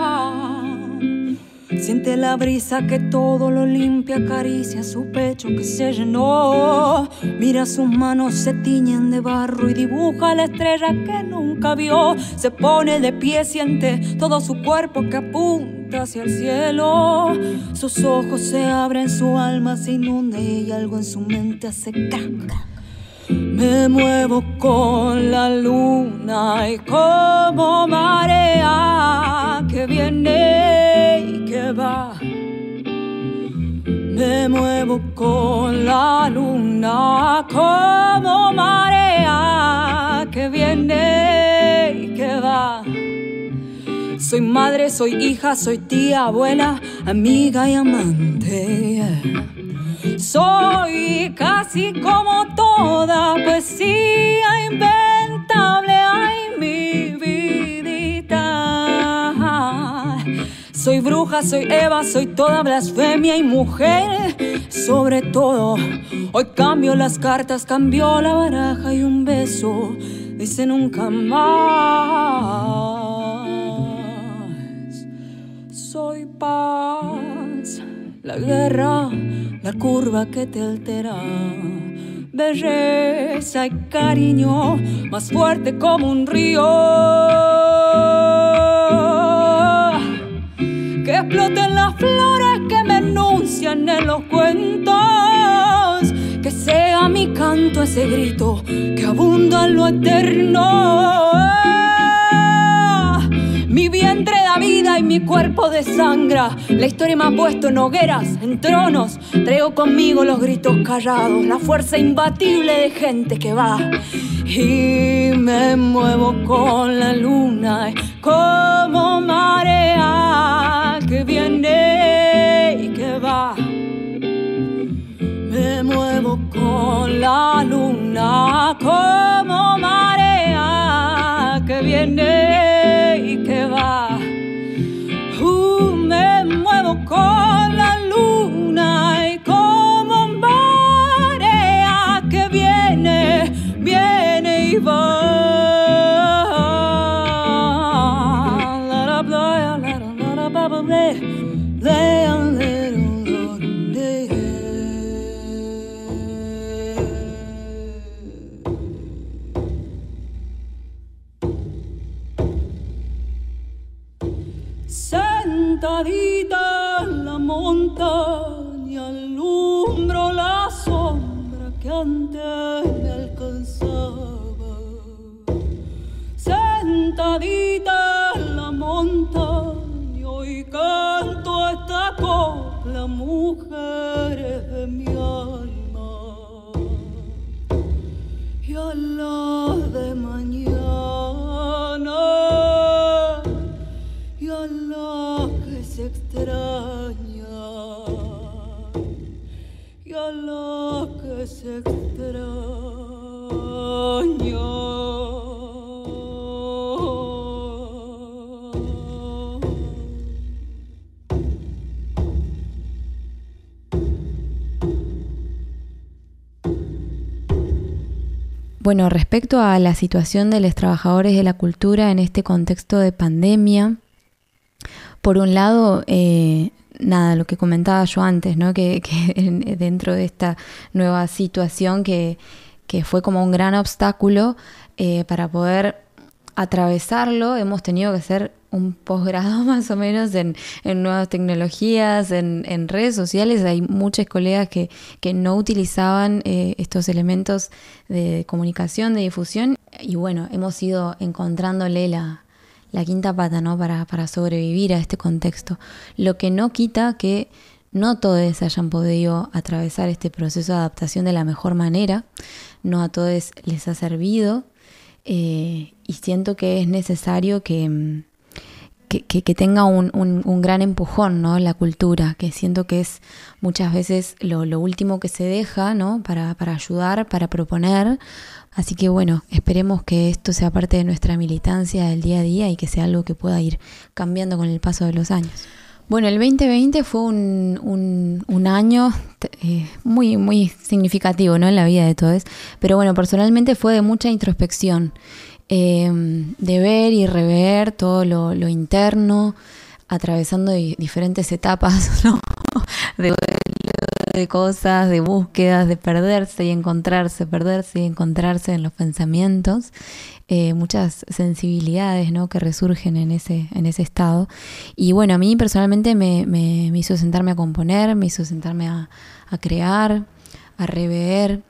Siente 1.80 2.18
la 2.18 2.36
brisa 2.36 2.86
que 2.86 3.00
todo 3.00 3.50
lo 3.50 3.66
limpia, 3.66 4.18
acaricia 4.18 4.84
su 4.84 5.12
pecho 5.12 5.48
que 5.48 5.64
se 5.64 5.94
llenó. 5.94 7.10
Mira 7.40 7.66
sus 7.66 7.88
manos 7.88 8.36
se 8.36 8.54
tiñen 8.54 9.10
de 9.10 9.22
barro 9.22 9.70
y 9.70 9.74
dibuja 9.74 10.36
la 10.36 10.44
estrella 10.44 10.90
que 10.90 11.24
nunca 11.24 11.74
vio. 11.74 12.16
Se 12.36 12.52
pone 12.52 13.00
de 13.00 13.14
pie, 13.14 13.46
siente 13.46 14.00
todo 14.20 14.42
su 14.42 14.62
cuerpo 14.62 15.02
que 15.10 15.18
apunta 15.18 16.04
hacia 16.04 16.24
el 16.24 16.30
cielo. 16.30 17.34
Sus 17.74 18.04
ojos 18.04 18.42
se 18.42 18.66
abren, 18.66 19.10
su 19.10 19.38
alma 19.38 19.78
se 19.78 19.94
inunda 19.94 20.40
y 20.40 20.72
algo 20.72 20.98
en 20.98 21.06
su 21.06 21.22
mente 21.22 21.68
hace 21.68 21.92
crack. 21.92 22.71
Me 23.32 23.88
muevo 23.88 24.44
con 24.60 25.32
la 25.32 25.50
luna 25.50 26.70
y 26.70 26.78
como 26.80 27.88
marea 27.88 29.66
que 29.70 29.86
viene 29.86 31.24
y 31.26 31.46
que 31.46 31.72
va. 31.72 32.14
Me 33.86 34.50
muevo 34.50 35.00
con 35.16 35.86
la 35.86 36.30
luna 36.30 37.48
como 37.50 38.52
marea 38.54 40.28
que 40.32 40.50
viene 40.50 41.94
y 42.04 42.14
que 42.14 42.36
va. 42.40 42.84
Soy 44.20 44.42
madre, 44.42 44.90
soy 44.90 45.16
hija, 45.16 45.56
soy 45.56 45.78
tía, 45.78 46.30
buena, 46.30 46.82
amiga 47.06 47.70
y 47.70 47.76
amante. 47.76 49.12
Soy 50.18 51.34
casi 51.36 51.94
como 52.02 52.48
toda 52.56 53.36
poesía 53.36 54.66
inventable, 54.72 55.94
ay 55.94 56.38
mi 56.60 57.16
vidita. 57.20 58.42
Soy 60.74 61.00
bruja, 61.00 61.44
soy 61.44 61.68
Eva, 61.72 62.04
soy 62.04 62.26
toda 62.26 62.64
blasfemia 62.64 63.38
y 63.38 63.44
mujer. 63.44 64.36
Sobre 64.70 65.22
todo, 65.22 65.76
hoy 66.32 66.46
cambio 66.56 66.96
las 66.96 67.20
cartas, 67.20 67.66
cambio 67.66 68.20
la 68.22 68.34
baraja 68.34 68.94
y 68.94 69.04
un 69.04 69.24
beso. 69.24 69.96
Dice 70.38 70.66
nunca 70.66 71.12
más. 71.12 71.52
Soy 75.72 76.26
paz, 76.26 77.21
la 78.24 78.38
guerra 78.38 79.10
la 79.64 79.74
curva 79.74 80.26
que 80.28 80.46
te 80.46 80.62
altera. 80.62 81.16
Belleza 82.34 83.68
y 83.68 83.70
cariño, 83.90 84.78
más 85.10 85.32
fuerte 85.32 85.78
como 85.78 86.10
un 86.10 86.26
río. 86.26 86.64
Que 91.06 91.16
exploten 91.16 91.76
las 91.76 91.96
flores 91.96 92.62
que 92.70 92.84
me 92.84 92.98
enuncian 92.98 93.88
en 93.90 94.08
los 94.08 94.24
cuentos. 94.24 94.94
Que 96.42 96.52
sea 96.52 97.08
mi 97.10 97.34
canto 97.34 97.84
ese 97.84 98.08
grito 98.08 98.64
que 98.66 99.06
abunda 99.06 99.66
en 99.66 99.76
lo 99.76 99.88
eterno. 99.88 101.81
Y 105.02 105.04
mi 105.04 105.20
cuerpo 105.20 105.70
desangra. 105.70 106.56
La 106.70 106.86
historia 106.86 107.16
me 107.16 107.24
ha 107.26 107.32
puesto 107.32 107.70
en 107.70 107.78
hogueras, 107.80 108.38
en 108.42 108.62
tronos. 108.62 109.20
Traigo 109.32 109.74
conmigo 109.74 110.24
los 110.24 110.40
gritos 110.40 110.78
callados, 110.86 111.44
la 111.46 111.58
fuerza 111.58 111.98
imbatible 111.98 112.72
de 112.82 112.92
gente 112.92 113.40
que 113.40 113.54
va. 113.54 113.80
Y 114.46 115.32
me 115.36 115.76
muevo 115.76 116.36
con 116.46 117.00
la 117.00 117.14
luna 117.14 117.92
como 118.22 119.22
marea 119.22 121.00
que 121.08 121.24
viene 121.24 122.78
y 122.80 122.90
que 122.90 123.18
va. 123.18 123.56
Me 125.54 125.82
muevo 125.84 126.40
con 126.52 127.20
la 127.20 127.64
luna 127.68 128.78
como 128.80 129.78
marea 129.80 131.64
que 131.66 131.82
viene 131.82 132.62
con 137.12 137.76
la 137.76 137.98
luna 138.10 139.20
marea 140.40 142.24
que 142.32 142.48
viene, 142.48 143.52
viene 143.80 144.70
y 144.70 144.76
va. 144.78 145.42
Montaña 167.42 169.08
alumbro 169.08 170.32
la 170.32 170.70
sombra 170.70 171.72
que 171.82 171.90
antes 171.90 173.02
me 173.02 173.12
alcanzaba. 173.12 174.74
Sentadita 176.36 178.32
en 178.36 178.56
la 178.56 178.72
montaña 178.72 179.82
y 180.46 180.64
canto 180.66 181.70
esta 181.70 182.16
copla, 182.20 183.08
mujeres 183.08 184.72
de 184.72 184.88
mi 184.88 185.08
alma. 185.08 186.12
Y 188.68 188.76
a 188.76 188.94
la 188.94 189.81
Bueno, 218.84 219.10
respecto 219.10 219.62
a 219.62 219.78
la 219.78 219.94
situación 219.94 220.50
de 220.50 220.60
los 220.60 220.74
trabajadores 220.74 221.36
de 221.36 221.44
la 221.44 221.54
cultura 221.54 222.10
en 222.10 222.18
este 222.18 222.42
contexto 222.42 222.98
de 222.98 223.12
pandemia, 223.12 223.98
por 225.22 225.38
un 225.38 225.54
lado, 225.54 226.04
eh, 226.08 226.72
nada, 227.00 227.36
lo 227.36 227.46
que 227.46 227.58
comentaba 227.58 228.04
yo 228.06 228.24
antes, 228.24 228.58
¿no? 228.58 228.74
Que, 228.74 229.04
dentro 229.78 230.16
de 230.16 230.26
esta 230.26 230.58
nueva 230.94 231.28
situación 231.28 232.04
que, 232.04 232.40
fue 233.04 233.22
como 233.22 233.44
un 233.44 233.52
gran 233.52 233.76
obstáculo 233.76 234.58
eh, 234.98 235.26
para 235.26 235.48
poder 235.48 236.02
atravesarlo 236.56 237.56
hemos 237.56 237.84
tenido 237.84 238.12
que 238.12 238.20
hacer 238.20 238.52
un 238.72 238.94
posgrado 238.94 239.64
más 239.66 239.92
o 239.92 239.96
menos 239.96 240.34
en, 240.34 240.56
nuevas 240.84 241.30
tecnologías, 241.30 242.32
en, 242.32 242.88
redes 242.88 243.16
sociales. 243.16 243.64
Hay 243.64 243.82
muchos 243.82 244.26
colegas 244.26 244.70
que, 244.70 244.90
no 245.34 245.56
utilizaban 245.56 246.42
eh, 246.46 246.76
estos 246.78 247.08
elementos 247.10 247.70
de 248.10 248.46
comunicación, 248.48 249.14
de 249.14 249.22
difusión. 249.22 249.78
Y 250.00 250.16
bueno, 250.16 250.48
hemos 250.52 250.82
ido 250.82 251.16
encontrándole 251.20 252.08
la, 252.08 252.44
quinta 253.06 253.34
pata 253.34 253.62
¿no? 253.62 253.78
para, 253.78 254.06
para 254.06 254.28
sobrevivir 254.28 254.94
a 254.94 254.98
este 254.98 255.18
contexto. 255.18 255.80
Lo 256.18 256.38
que 256.38 256.52
no 256.52 256.72
quita 256.72 257.16
que 257.18 257.50
no 257.92 258.20
todos 258.20 258.62
hayan 258.62 258.90
podido 258.90 259.50
atravesar 259.54 260.10
este 260.10 260.30
proceso 260.30 260.74
de 260.74 260.80
adaptación 260.80 261.26
de 261.26 261.34
la 261.34 261.44
mejor 261.44 261.76
manera, 261.76 262.24
no 262.84 263.02
a 263.02 263.10
todos 263.10 263.52
les 263.66 263.88
ha 263.88 263.96
servido 263.96 264.64
eh, 265.26 265.94
y 266.08 266.14
siento 266.14 266.56
que 266.56 266.82
es 266.82 266.88
necesario 266.88 267.64
que, 267.64 267.90
mm, 267.90 268.24
que, 269.20 269.56
tenga 269.56 269.84
un, 269.84 270.62
gran 270.62 270.82
empujón, 270.82 271.42
¿no? 271.42 271.60
La 271.60 271.74
cultura, 271.74 272.36
que 272.38 272.52
siento 272.52 272.86
que 272.86 273.02
es 273.02 273.22
muchas 273.60 273.94
veces 273.94 274.36
lo, 274.40 274.80
último 274.80 275.20
que 275.20 275.28
se 275.28 275.44
deja, 275.44 275.94
¿no? 275.94 276.24
Para, 276.24 276.56
para, 276.56 276.74
ayudar, 276.74 277.28
para 277.28 277.50
proponer. 277.50 278.20
Así 278.74 278.96
que 278.96 279.10
bueno, 279.10 279.44
esperemos 279.50 280.04
que 280.04 280.30
esto 280.30 280.54
sea 280.54 280.72
parte 280.72 280.98
de 280.98 281.04
nuestra 281.04 281.36
militancia 281.38 282.06
del 282.06 282.22
día 282.22 282.40
a 282.40 282.44
día 282.44 282.70
y 282.70 282.78
que 282.78 282.88
sea 282.88 283.04
algo 283.04 283.24
que 283.24 283.36
pueda 283.36 283.60
ir 283.62 283.80
cambiando 284.14 284.58
con 284.58 284.70
el 284.70 284.80
paso 284.80 285.06
de 285.06 285.14
los 285.14 285.30
años. 285.30 285.68
Bueno, 286.12 286.28
el 286.28 286.38
2020 286.40 287.06
fue 287.06 287.22
un, 287.22 288.44
un, 288.46 288.68
año 288.68 289.14
eh, 289.64 289.88
muy, 290.04 290.36
muy 290.36 290.68
significativo 290.68 291.58
¿no? 291.58 291.70
en 291.70 291.78
la 291.78 291.86
vida 291.86 292.06
de 292.06 292.16
todos, 292.16 292.44
pero 292.82 292.98
bueno, 292.98 293.14
personalmente 293.14 293.76
fue 293.76 293.94
de 293.94 294.02
mucha 294.02 294.28
introspección, 294.28 295.14
em, 295.70 296.54
de 296.58 296.80
ver 296.80 297.14
y 297.14 297.28
rever 297.28 297.94
todo 297.94 298.26
lo, 298.26 298.68
interno, 298.68 299.56
atravesando 300.10 300.74
diferentes 300.74 301.50
etapas 301.54 302.22
¿no? 302.26 302.42
de, 303.18 303.34
de 304.34 304.48
cosas, 304.48 305.10
de 305.10 305.20
búsquedas, 305.20 305.88
de 305.88 305.98
perderse 305.98 306.66
y 306.66 306.70
encontrarse, 306.70 307.46
perderse 307.46 308.00
y 308.00 308.06
encontrarse 308.06 308.74
en 308.74 308.84
los 308.84 308.92
pensamientos, 308.92 309.92
eh, 310.48 310.74
muchas 310.74 311.26
sensibilidades 311.30 312.32
¿no? 312.32 312.48
que 312.48 312.60
resurgen 312.60 313.18
en 313.18 313.32
ese, 313.32 313.68
en 313.74 313.86
ese 313.86 314.02
estado. 314.02 314.48
Y 314.96 315.12
bueno, 315.12 315.34
a 315.34 315.38
mí 315.38 315.56
personalmente 315.56 316.16
me, 316.16 316.46
me, 316.46 316.98
hizo 316.98 317.18
sentarme 317.18 317.52
a 317.52 317.56
componer, 317.56 318.16
me 318.16 318.28
hizo 318.28 318.46
sentarme 318.46 318.88
a, 318.88 319.10
a 319.50 319.58
crear, 319.58 320.26
a 320.78 320.86
rever, 320.86 321.64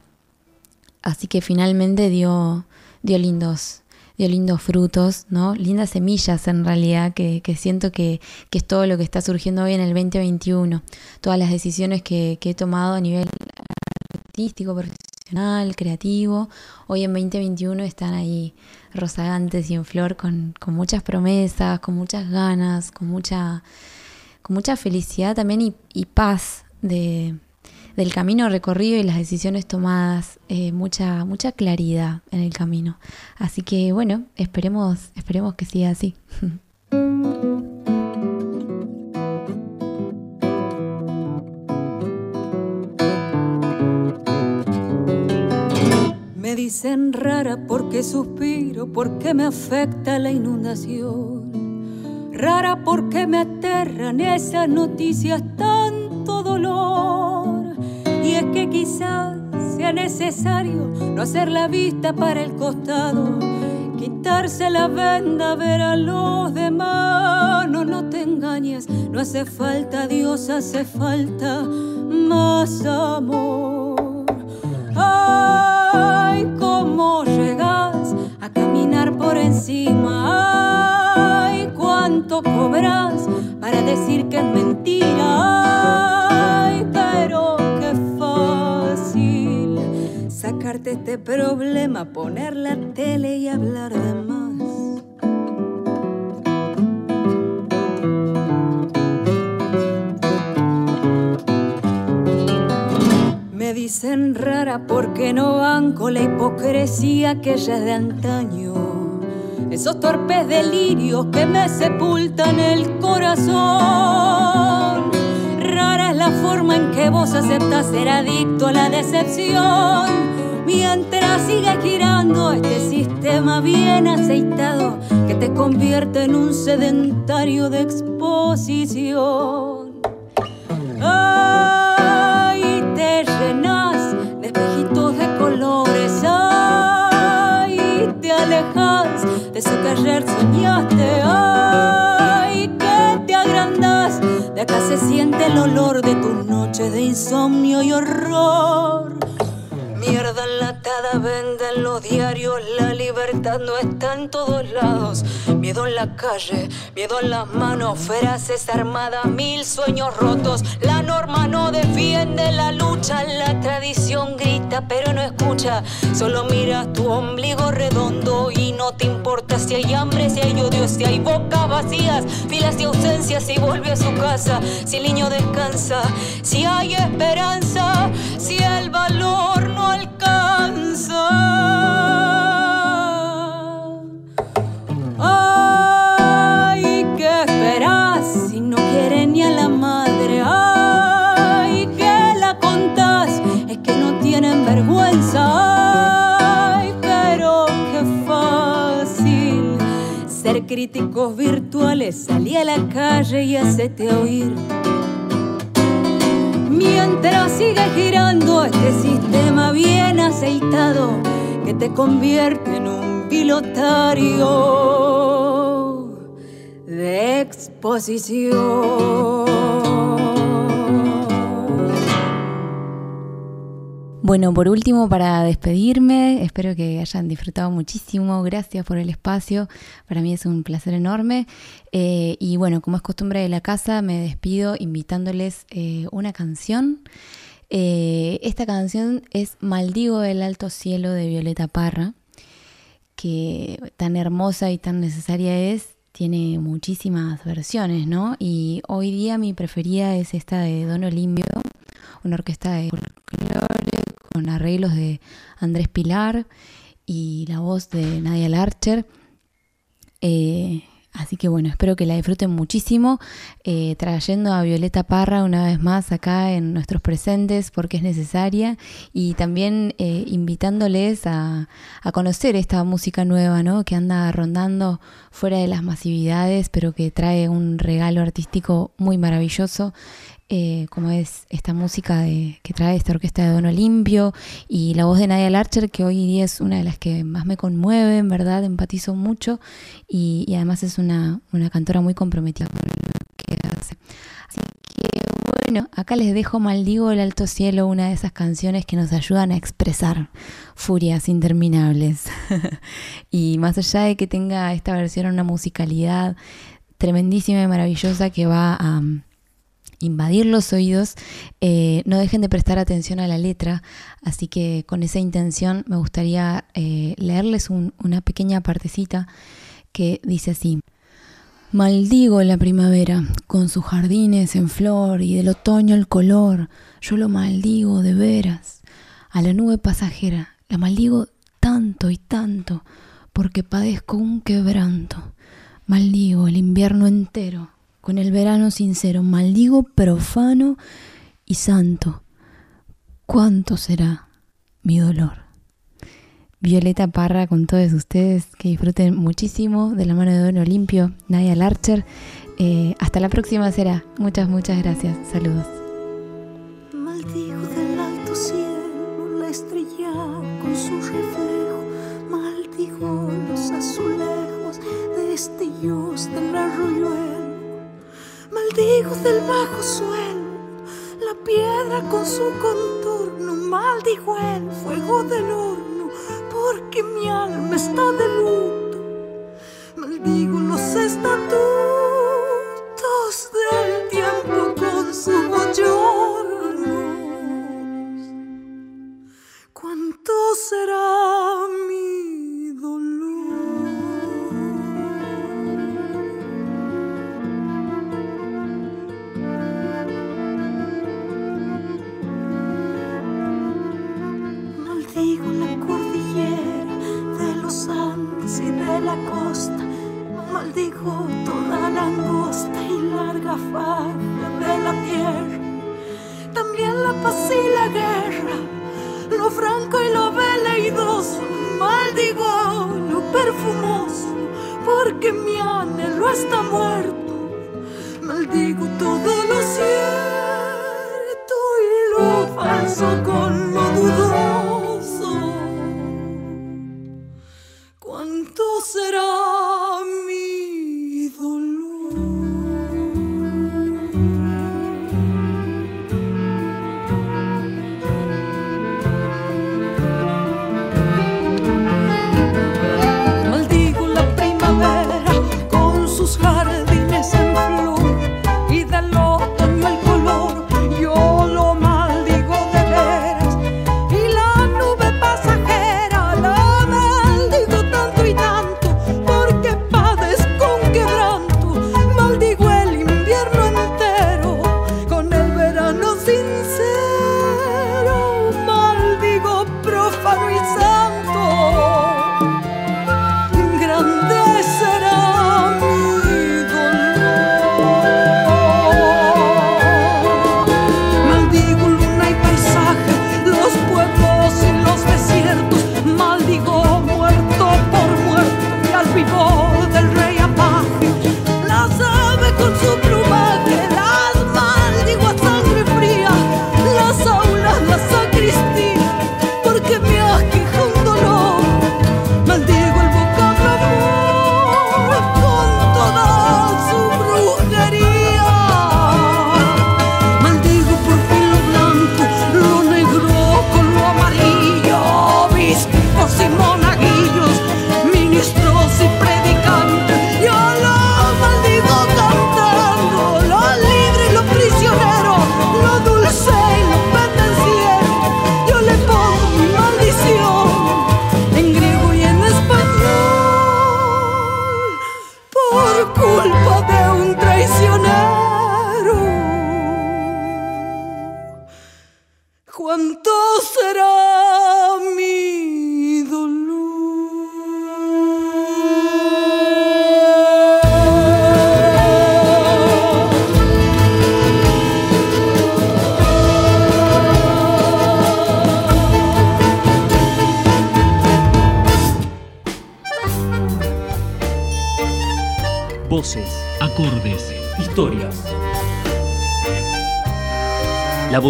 así 1.02 1.28
que 1.28 1.42
finalmente 1.42 2.10
dio, 2.10 2.66
dio 3.02 3.18
lindos 3.18 3.81
dio 4.18 4.28
lindos 4.28 4.62
frutos, 4.62 5.26
¿no? 5.30 5.56
Lindas 5.56 5.92
semillas 5.92 6.48
en 6.48 6.66
realidad, 6.66 7.14
que, 7.14 7.42
siento 7.58 7.92
que, 7.92 8.22
es 8.52 8.66
todo 8.66 8.86
lo 8.86 8.98
que 8.98 9.04
está 9.04 9.22
surgiendo 9.22 9.64
hoy 9.64 9.74
en 9.74 9.82
el 9.82 9.94
2021. 9.94 10.82
Todas 11.22 11.40
las 11.40 11.50
decisiones 11.50 12.02
que, 12.02 12.38
he 12.42 12.54
tomado 12.54 12.96
a 12.96 13.02
nivel 13.02 13.28
artístico, 14.14 14.76
profesional, 14.76 15.76
creativo, 15.76 16.50
hoy 16.88 17.04
en 17.04 17.14
2021 17.14 17.84
están 17.84 18.14
ahí 18.14 18.54
rozagantes 18.94 19.70
y 19.70 19.76
en 19.76 19.86
flor 19.86 20.16
con, 20.16 20.54
muchas 20.68 21.04
promesas, 21.04 21.80
con 21.80 21.96
muchas 21.96 22.30
ganas, 22.30 22.92
con 22.92 23.08
mucha, 23.08 23.64
con 24.42 24.54
mucha 24.54 24.76
felicidad 24.76 25.36
también 25.36 25.76
y 25.94 26.06
paz 26.06 26.66
de, 26.82 27.36
del 27.96 28.14
camino 28.14 28.50
recorrido 28.50 29.00
y 29.00 29.04
las 29.04 29.18
decisiones 29.18 29.66
tomadas, 29.66 30.40
eh, 30.50 30.72
mucha, 30.72 31.26
mucha 31.26 31.52
claridad 31.52 32.22
en 32.32 32.42
el 32.42 32.54
camino. 32.54 32.98
Así 33.38 33.62
que 33.62 33.92
bueno, 33.94 34.24
esperemos, 34.36 35.12
esperemos 35.16 35.56
que 35.56 35.66
siga 35.66 35.90
así. 35.90 36.16
Me 46.36 46.56
dicen 46.56 47.14
rara 47.14 47.66
porque 47.68 48.04
suspiro, 48.04 48.92
porque 48.92 49.34
me 49.34 49.46
afecta 49.46 50.20
la 50.20 50.32
inundación. 50.32 51.52
Rara 52.34 52.84
porque 52.84 53.26
me 53.28 53.38
aterran 53.38 54.20
esas 54.20 54.68
noticias, 54.68 55.42
tanto 55.56 56.44
dolor 56.44 57.31
quizás 58.92 59.38
sea 59.76 59.94
necesario 59.94 60.92
no 61.16 61.22
hacer 61.22 61.50
la 61.50 61.68
vista 61.68 62.14
para 62.14 62.42
el 62.42 62.56
costado, 62.56 63.40
quitarse 63.98 64.70
la 64.70 64.88
venda, 64.88 65.56
ver 65.56 65.82
a 65.82 65.96
los 65.96 66.54
demás. 66.54 67.68
No, 67.70 67.86
no 67.86 68.10
te 68.10 68.22
engañes, 68.22 68.90
no 68.90 69.20
hace 69.20 69.46
falta 69.46 70.08
Dios, 70.08 70.50
hace 70.50 70.84
falta 70.84 71.64
más 71.64 72.86
amor. 72.86 74.26
Ay, 74.96 76.46
cómo 76.60 77.24
llegas 77.24 78.16
a 78.42 78.50
caminar 78.50 79.18
por 79.18 79.38
encima. 79.38 81.48
Ay, 81.48 81.72
cuánto 81.78 82.44
cobras 82.44 83.28
para 83.62 83.82
decir 83.82 84.28
que 84.28 84.38
es 84.38 84.44
mentira 84.44 85.81
problema, 91.34 92.04
poner 92.12 92.58
la 92.58 92.76
tele 92.94 93.38
y 93.38 93.48
hablar 93.48 93.94
de 93.94 94.14
más. 94.16 94.52
Me 103.54 103.74
dicen 103.74 104.36
rara 104.36 104.86
porque 104.88 105.32
no 105.32 105.56
banco 105.58 106.10
la 106.10 106.22
hipocresía 106.22 107.40
que 107.40 107.56
ya 107.56 107.78
es 107.78 107.86
de 107.86 107.94
antaño. 107.94 109.22
Esos 109.70 110.02
torpes 110.02 110.46
delirios 110.50 111.28
que 111.32 111.46
me 111.46 111.70
sepultan 111.70 112.60
el 112.60 113.00
corazón. 113.00 113.54
Rara 115.60 116.12
es 116.12 116.18
la 116.18 116.32
forma 116.42 116.76
en 116.76 116.92
que 116.92 117.10
vos 117.10 117.34
aceptas 117.34 117.88
ser 117.88 118.10
adicto 118.10 118.68
a 118.68 118.74
la 118.74 118.90
decepción 118.90 120.32
sigue 121.40 121.78
girando 121.82 122.52
este 122.52 122.80
sistema 122.90 123.62
bien 123.62 124.08
aceitado 124.08 124.98
que 125.28 125.36
te 125.36 125.54
convierte 125.54 126.24
en 126.24 126.36
un 126.36 126.54
sedentario 126.54 127.70
de 127.70 127.82
exposición. 127.82 129.22
Ay, 131.02 132.84
te 132.96 133.24
llenas 133.24 134.16
de 134.42 134.48
espejitos 134.48 135.18
de 135.18 135.38
colores, 135.38 136.22
ay, 136.26 138.14
te 138.22 138.32
alejas 138.32 139.24
de 139.54 139.60
eso 139.60 139.82
que 139.82 139.90
ayer 139.90 140.26
soñaste, 140.28 141.22
ay, 141.24 142.68
que 142.80 143.22
te 143.26 143.36
agrandas, 143.36 144.20
de 144.54 144.62
acá 144.62 144.80
se 144.82 144.98
siente 144.98 145.46
el 145.46 145.58
olor 145.58 146.02
de 146.02 146.16
tus 146.16 146.46
noches 146.46 146.92
de 146.92 147.02
insomnio 147.02 147.82
y 147.82 147.94
horror. 147.94 149.16
Mierda 149.98 150.44
venden 151.20 151.84
los 151.84 152.02
diarios, 152.02 152.60
la 152.80 152.94
libertad 152.94 153.60
no 153.60 153.78
está 153.78 154.14
en 154.14 154.30
todos 154.30 154.70
lados. 154.72 155.24
Miedo 155.48 155.86
en 155.88 155.96
la 155.96 156.16
calle, 156.16 156.70
miedo 156.96 157.20
en 157.22 157.30
las 157.30 157.48
manos, 157.54 158.00
feraces 158.00 158.70
armadas, 158.70 159.26
mil 159.26 159.66
sueños 159.66 160.16
rotos. 160.18 160.64
La 160.82 161.02
norma 161.02 161.48
no 161.48 161.72
defiende 161.72 162.52
la 162.52 162.72
lucha, 162.72 163.24
la 163.24 163.60
tradición 163.62 164.38
grita 164.38 164.88
pero 164.88 165.14
no 165.14 165.22
escucha. 165.22 165.84
Solo 166.14 166.46
miras 166.46 166.92
tu 166.94 167.10
ombligo 167.10 167.72
redondo 167.72 168.50
y 168.52 168.72
no 168.74 168.94
te 168.94 169.06
importa 169.06 169.60
si 169.60 169.76
hay 169.76 169.94
hambre, 169.94 170.30
si 170.30 170.40
hay 170.40 170.60
odio, 170.62 170.88
si 170.88 171.04
hay 171.04 171.20
bocas 171.20 171.68
vacías, 171.68 172.26
filas 172.48 172.80
y 172.80 172.86
ausencias, 172.86 173.44
si 173.44 173.58
vuelve 173.60 173.92
a 173.92 173.96
su 173.96 174.14
casa, 174.16 174.62
si 174.86 174.98
el 174.98 175.04
niño 175.04 175.30
descansa, 175.30 176.02
si 176.42 176.64
hay 176.64 176.94
esperanza, 176.94 178.10
si 178.38 178.58
el 178.58 178.90
valor 178.90 179.61
no 179.92 179.98
alcanza. 180.00 181.28
Ay, 185.20 187.06
¿qué 187.18 187.44
esperas 187.48 188.26
si 188.50 188.62
no 188.62 188.78
quiere 188.78 189.28
ni 189.28 189.44
a 189.44 189.50
la 189.50 189.68
madre? 189.70 190.42
Ay, 190.46 191.88
¿qué 191.98 192.34
la 192.40 192.58
contás? 192.60 193.42
Es 193.68 193.78
que 193.80 193.96
no 193.98 194.20
tienen 194.20 194.66
vergüenza. 194.66 196.78
Ay, 196.80 196.94
pero 197.02 197.66
qué 197.66 198.24
fácil 198.26 199.78
ser 200.28 200.66
críticos 200.66 201.36
virtuales. 201.36 202.24
Salí 202.26 202.56
a 202.56 202.64
la 202.64 202.88
calle 202.90 203.44
y 203.44 203.58
hacete 203.58 204.10
oír 204.14 204.54
mientras 206.82 207.52
sigue 207.52 207.84
girando 207.96 208.66
este 208.66 208.92
sistema 209.02 209.72
bien 209.72 210.20
aceitado 210.20 211.12
que 211.66 211.74
te 211.74 211.92
convierte 211.94 212.78
en 212.78 212.88
un 212.88 213.28
pilotario 213.30 214.48
de 216.88 217.42
exposición. 217.42 218.52
Bueno, 224.32 224.54
por 224.54 224.70
último, 224.70 225.10
para 225.10 225.44
despedirme, 225.44 226.42
espero 226.46 226.74
que 226.74 227.02
hayan 227.02 227.28
disfrutado 227.28 227.70
muchísimo. 227.70 228.42
Gracias 228.44 228.86
por 228.86 228.98
el 228.98 229.10
espacio. 229.10 229.68
Para 230.08 230.22
mí 230.22 230.32
es 230.32 230.46
un 230.46 230.64
placer 230.64 230.94
enorme. 230.94 231.48
Eh, 231.92 232.38
y 232.40 232.56
bueno, 232.56 232.80
como 232.80 232.96
es 232.96 233.04
costumbre 233.04 233.42
de 233.42 233.50
la 233.50 233.60
casa, 233.60 234.02
me 234.02 234.22
despido 234.22 234.78
invitándoles 234.80 235.66
eh, 235.70 236.08
una 236.14 236.32
canción. 236.32 237.02
Eh, 237.70 238.40
esta 238.42 238.66
canción 238.66 239.24
es 239.32 239.58
Maldigo 239.60 240.20
del 240.20 240.44
Alto 240.44 240.70
Cielo 240.70 241.12
de 241.12 241.28
Violeta 241.28 241.68
Parra, 241.68 242.14
que 243.18 243.80
tan 243.98 244.16
hermosa 244.16 244.72
y 244.72 244.78
tan 244.78 245.02
necesaria 245.02 245.60
es. 245.60 245.90
Tiene 246.14 246.58
muchísimas 246.58 247.44
versiones, 247.44 248.08
¿no? 248.08 248.38
Y 248.40 248.82
hoy 248.88 249.12
día 249.12 249.38
mi 249.38 249.54
preferida 249.54 250.16
es 250.16 250.34
esta 250.34 250.62
de 250.62 250.86
Don 250.86 251.04
Olimpio, 251.04 251.44
una 252.24 252.36
orquesta 252.36 252.72
de 252.72 252.92
con 254.32 254.50
arreglos 254.50 254.96
de 254.96 255.20
Andrés 255.60 255.88
Pilar 255.88 256.46
y 257.06 257.46
la 257.50 257.60
voz 257.60 257.90
de 257.90 258.22
Nadia 258.22 258.50
Larcher. 258.50 259.06
Eh, 260.22 260.84
así 261.14 261.36
que 261.36 261.50
bueno, 261.50 261.68
espero 261.68 261.96
que 261.96 262.06
la 262.06 262.16
disfruten 262.16 262.52
muchísimo, 262.52 263.20
eh, 263.66 263.96
trayendo 263.98 264.54
a 264.54 264.62
Violeta 264.62 265.04
Parra 265.04 265.44
una 265.44 265.66
vez 265.66 265.82
más 265.82 266.12
acá 266.12 266.54
en 266.54 266.74
nuestros 266.74 267.02
presentes 267.02 267.72
porque 267.72 267.98
es 267.98 268.04
necesaria 268.04 268.78
y 269.12 269.34
también 269.34 269.94
eh, 269.98 270.24
invitándoles 270.28 271.28
a, 271.28 271.68
a, 272.02 272.12
conocer 272.14 272.56
esta 272.56 272.84
música 272.86 273.26
nueva 273.26 273.64
¿no? 273.64 273.84
que 273.84 273.96
anda 273.96 274.32
rondando 274.32 275.02
fuera 275.32 275.58
de 275.58 275.68
las 275.68 275.84
masividades, 275.84 276.70
pero 276.70 276.94
que 276.94 277.12
trae 277.12 277.50
un 277.50 277.78
regalo 277.80 278.22
artístico 278.22 278.94
muy 278.98 279.18
maravilloso. 279.18 279.94
Eh, 280.54 280.88
como 280.90 281.12
es 281.12 281.46
esta 281.50 281.74
música 281.74 282.26
que 282.26 282.74
trae 282.76 282.98
esta 282.98 283.14
orquesta 283.14 283.42
de 283.42 283.52
Don 283.54 283.66
Olimpio 283.68 284.34
y 284.68 284.94
la 284.96 285.06
voz 285.06 285.18
de 285.18 285.28
Nadia 285.28 285.50
Larcher, 285.50 285.90
que 285.90 286.04
hoy 286.04 286.18
día 286.28 286.44
es 286.44 286.60
una 286.60 286.76
de 286.76 286.84
las 286.84 286.98
que 286.98 287.24
más 287.24 287.46
me 287.46 287.56
conmueve, 287.56 288.18
en 288.18 288.28
verdad, 288.28 288.66
empatizo 288.66 289.16
mucho 289.16 289.62
y, 290.10 290.46
además 290.54 290.84
es 290.84 290.98
una, 290.98 291.40
cantora 291.72 292.02
muy 292.02 292.14
comprometida 292.14 292.68
con 292.68 292.80
lo 292.80 292.92
que. 293.38 293.58
Así 293.66 293.96
que 294.94 295.22
bueno, 295.64 295.88
acá 295.96 296.18
les 296.18 296.34
dejo 296.34 296.60
Maldigo 296.60 297.12
el 297.12 297.22
Alto 297.22 297.48
Cielo, 297.48 297.88
una 297.88 298.10
de 298.10 298.14
esas 298.14 298.34
canciones 298.34 298.86
que 298.86 298.98
nos 298.98 299.14
ayudan 299.14 299.54
a 299.54 299.56
expresar 299.56 300.32
furias 300.76 301.30
interminables. 301.30 302.26
y 303.32 303.58
más 303.58 303.78
allá 303.78 304.02
de 304.02 304.18
que 304.18 304.28
tenga 304.28 304.74
esta 304.74 304.98
versión 304.98 305.28
una 305.28 305.46
musicalidad 305.46 306.36
tremendísima 306.98 307.62
y 307.62 307.68
maravillosa 307.68 308.32
que 308.32 308.48
va 308.48 308.76
a 308.78 309.02
invadir 310.04 310.46
los 310.46 310.74
oídos, 310.74 311.16
eh, 311.62 312.04
no 312.06 312.18
dejen 312.18 312.42
de 312.42 312.50
prestar 312.50 312.80
atención 312.80 313.20
a 313.20 313.28
la 313.28 313.38
letra, 313.38 313.84
así 314.24 314.48
que 314.48 314.86
con 314.88 315.04
esa 315.04 315.20
intención 315.20 315.84
me 315.88 315.98
gustaría 315.98 316.66
eh, 316.74 317.16
leerles 317.18 317.70
una 317.70 318.22
pequeña 318.22 318.62
partecita 318.62 319.28
que 319.92 320.22
dice 320.24 320.52
así. 320.52 320.80
Maldigo 321.74 322.44
la 322.44 322.58
primavera, 322.58 323.24
con 323.48 323.70
sus 323.70 323.86
jardines 323.86 324.58
en 324.58 324.68
flor 324.68 325.22
y 325.22 325.36
del 325.36 325.48
otoño 325.48 325.96
el 325.96 326.10
color, 326.10 326.70
yo 327.00 327.16
lo 327.16 327.30
maldigo 327.30 328.02
de 328.02 328.14
veras. 328.14 328.82
A 329.30 329.42
la 329.42 329.54
nube 329.54 329.78
pasajera, 329.78 330.58
la 330.68 330.78
maldigo 330.78 331.28
tanto 331.62 332.10
y 332.10 332.18
tanto, 332.18 332.84
porque 333.32 333.64
padezco 333.64 334.18
un 334.18 334.42
quebranto. 334.42 335.34
Maldigo 335.88 336.50
el 336.50 336.58
invierno 336.58 337.08
entero, 337.08 337.71
con 338.02 338.18
el 338.18 338.32
verano 338.32 338.72
sincero, 338.72 339.24
maldigo 339.24 339.84
profano 339.84 340.78
y 341.46 341.56
santo. 341.56 342.24
¿Cuánto 343.26 343.78
será 343.78 344.28
mi 344.82 345.00
dolor? 345.00 345.34
Violeta 346.60 347.08
Parra 347.08 347.48
con 347.48 347.66
todos 347.66 347.94
ustedes, 347.94 348.48
que 348.58 348.70
disfruten 348.70 349.16
muchísimo 349.16 349.92
de 349.96 350.06
la 350.06 350.14
mano 350.14 350.32
de 350.32 350.40
Don 350.40 350.58
Olimpio, 350.58 351.14
Nadia 351.28 351.56
Larcher. 351.56 352.06
Eh, 352.58 352.96
hasta 353.00 353.20
la 353.20 353.30
próxima 353.30 353.72
será. 353.72 354.04
Muchas, 354.20 354.50
muchas 354.50 354.78
gracias. 354.80 355.18
Saludos. 355.32 355.66
Maldigo 356.94 357.62
del 357.62 358.00
alto 358.00 358.36
cielo 358.36 359.40
la 359.40 359.48
estrella 359.50 360.12
con 360.62 360.76
su 360.76 360.96
reflejo. 361.02 361.86
Maldigo 362.30 363.32
los 363.50 363.72
azulejos 363.72 364.80
destellos 365.32 366.30
del 366.34 366.56
arroyuelo 366.56 367.21
Maldigo 368.72 369.14
del 369.16 369.42
bajo 369.42 369.84
suelo, 369.84 370.86
la 371.20 371.36
piedra 371.44 372.08
con 372.10 372.26
su 372.26 372.54
contorno. 372.62 373.54
Maldigo 373.54 374.38
el 374.38 374.72
fuego 374.72 375.24
del 375.24 375.52
horno, 375.52 376.10
porque 376.50 377.04
mi 377.04 377.28
alma 377.28 377.76
está 377.76 378.14
de 378.14 378.28
luto. 378.30 378.98
Maldigo 379.98 380.58
los 380.58 380.80
estatutos 380.80 381.71
toda 411.04 411.90
la 411.90 412.04
angosta 412.04 412.82
y 412.84 413.02
larga 413.10 413.58
faja 413.72 414.14
de 414.60 414.78
la 414.84 414.94
tierra, 415.04 415.58
también 416.54 417.04
la 417.04 417.14
paz 417.24 417.50
y 417.50 417.76
la 417.76 417.88
guerra, 417.88 418.58
lo 419.36 419.50
franco 419.50 420.00
y 420.00 420.14
lo 420.14 420.32
veleidoso, 420.32 421.42
maldigo 421.80 422.88
lo 423.12 423.22
perfumoso, 423.32 424.28
porque 424.86 425.32
mi 425.32 425.58
anhelo 425.58 426.30
está 426.30 426.62
muerto, 426.62 427.34
maldigo 428.22 428.86
todo 429.00 429.44
lo 429.46 429.62
cierto 429.76 431.56
y 431.82 432.12
lo 432.14 432.48
falso 432.56 433.24
con 433.24 433.71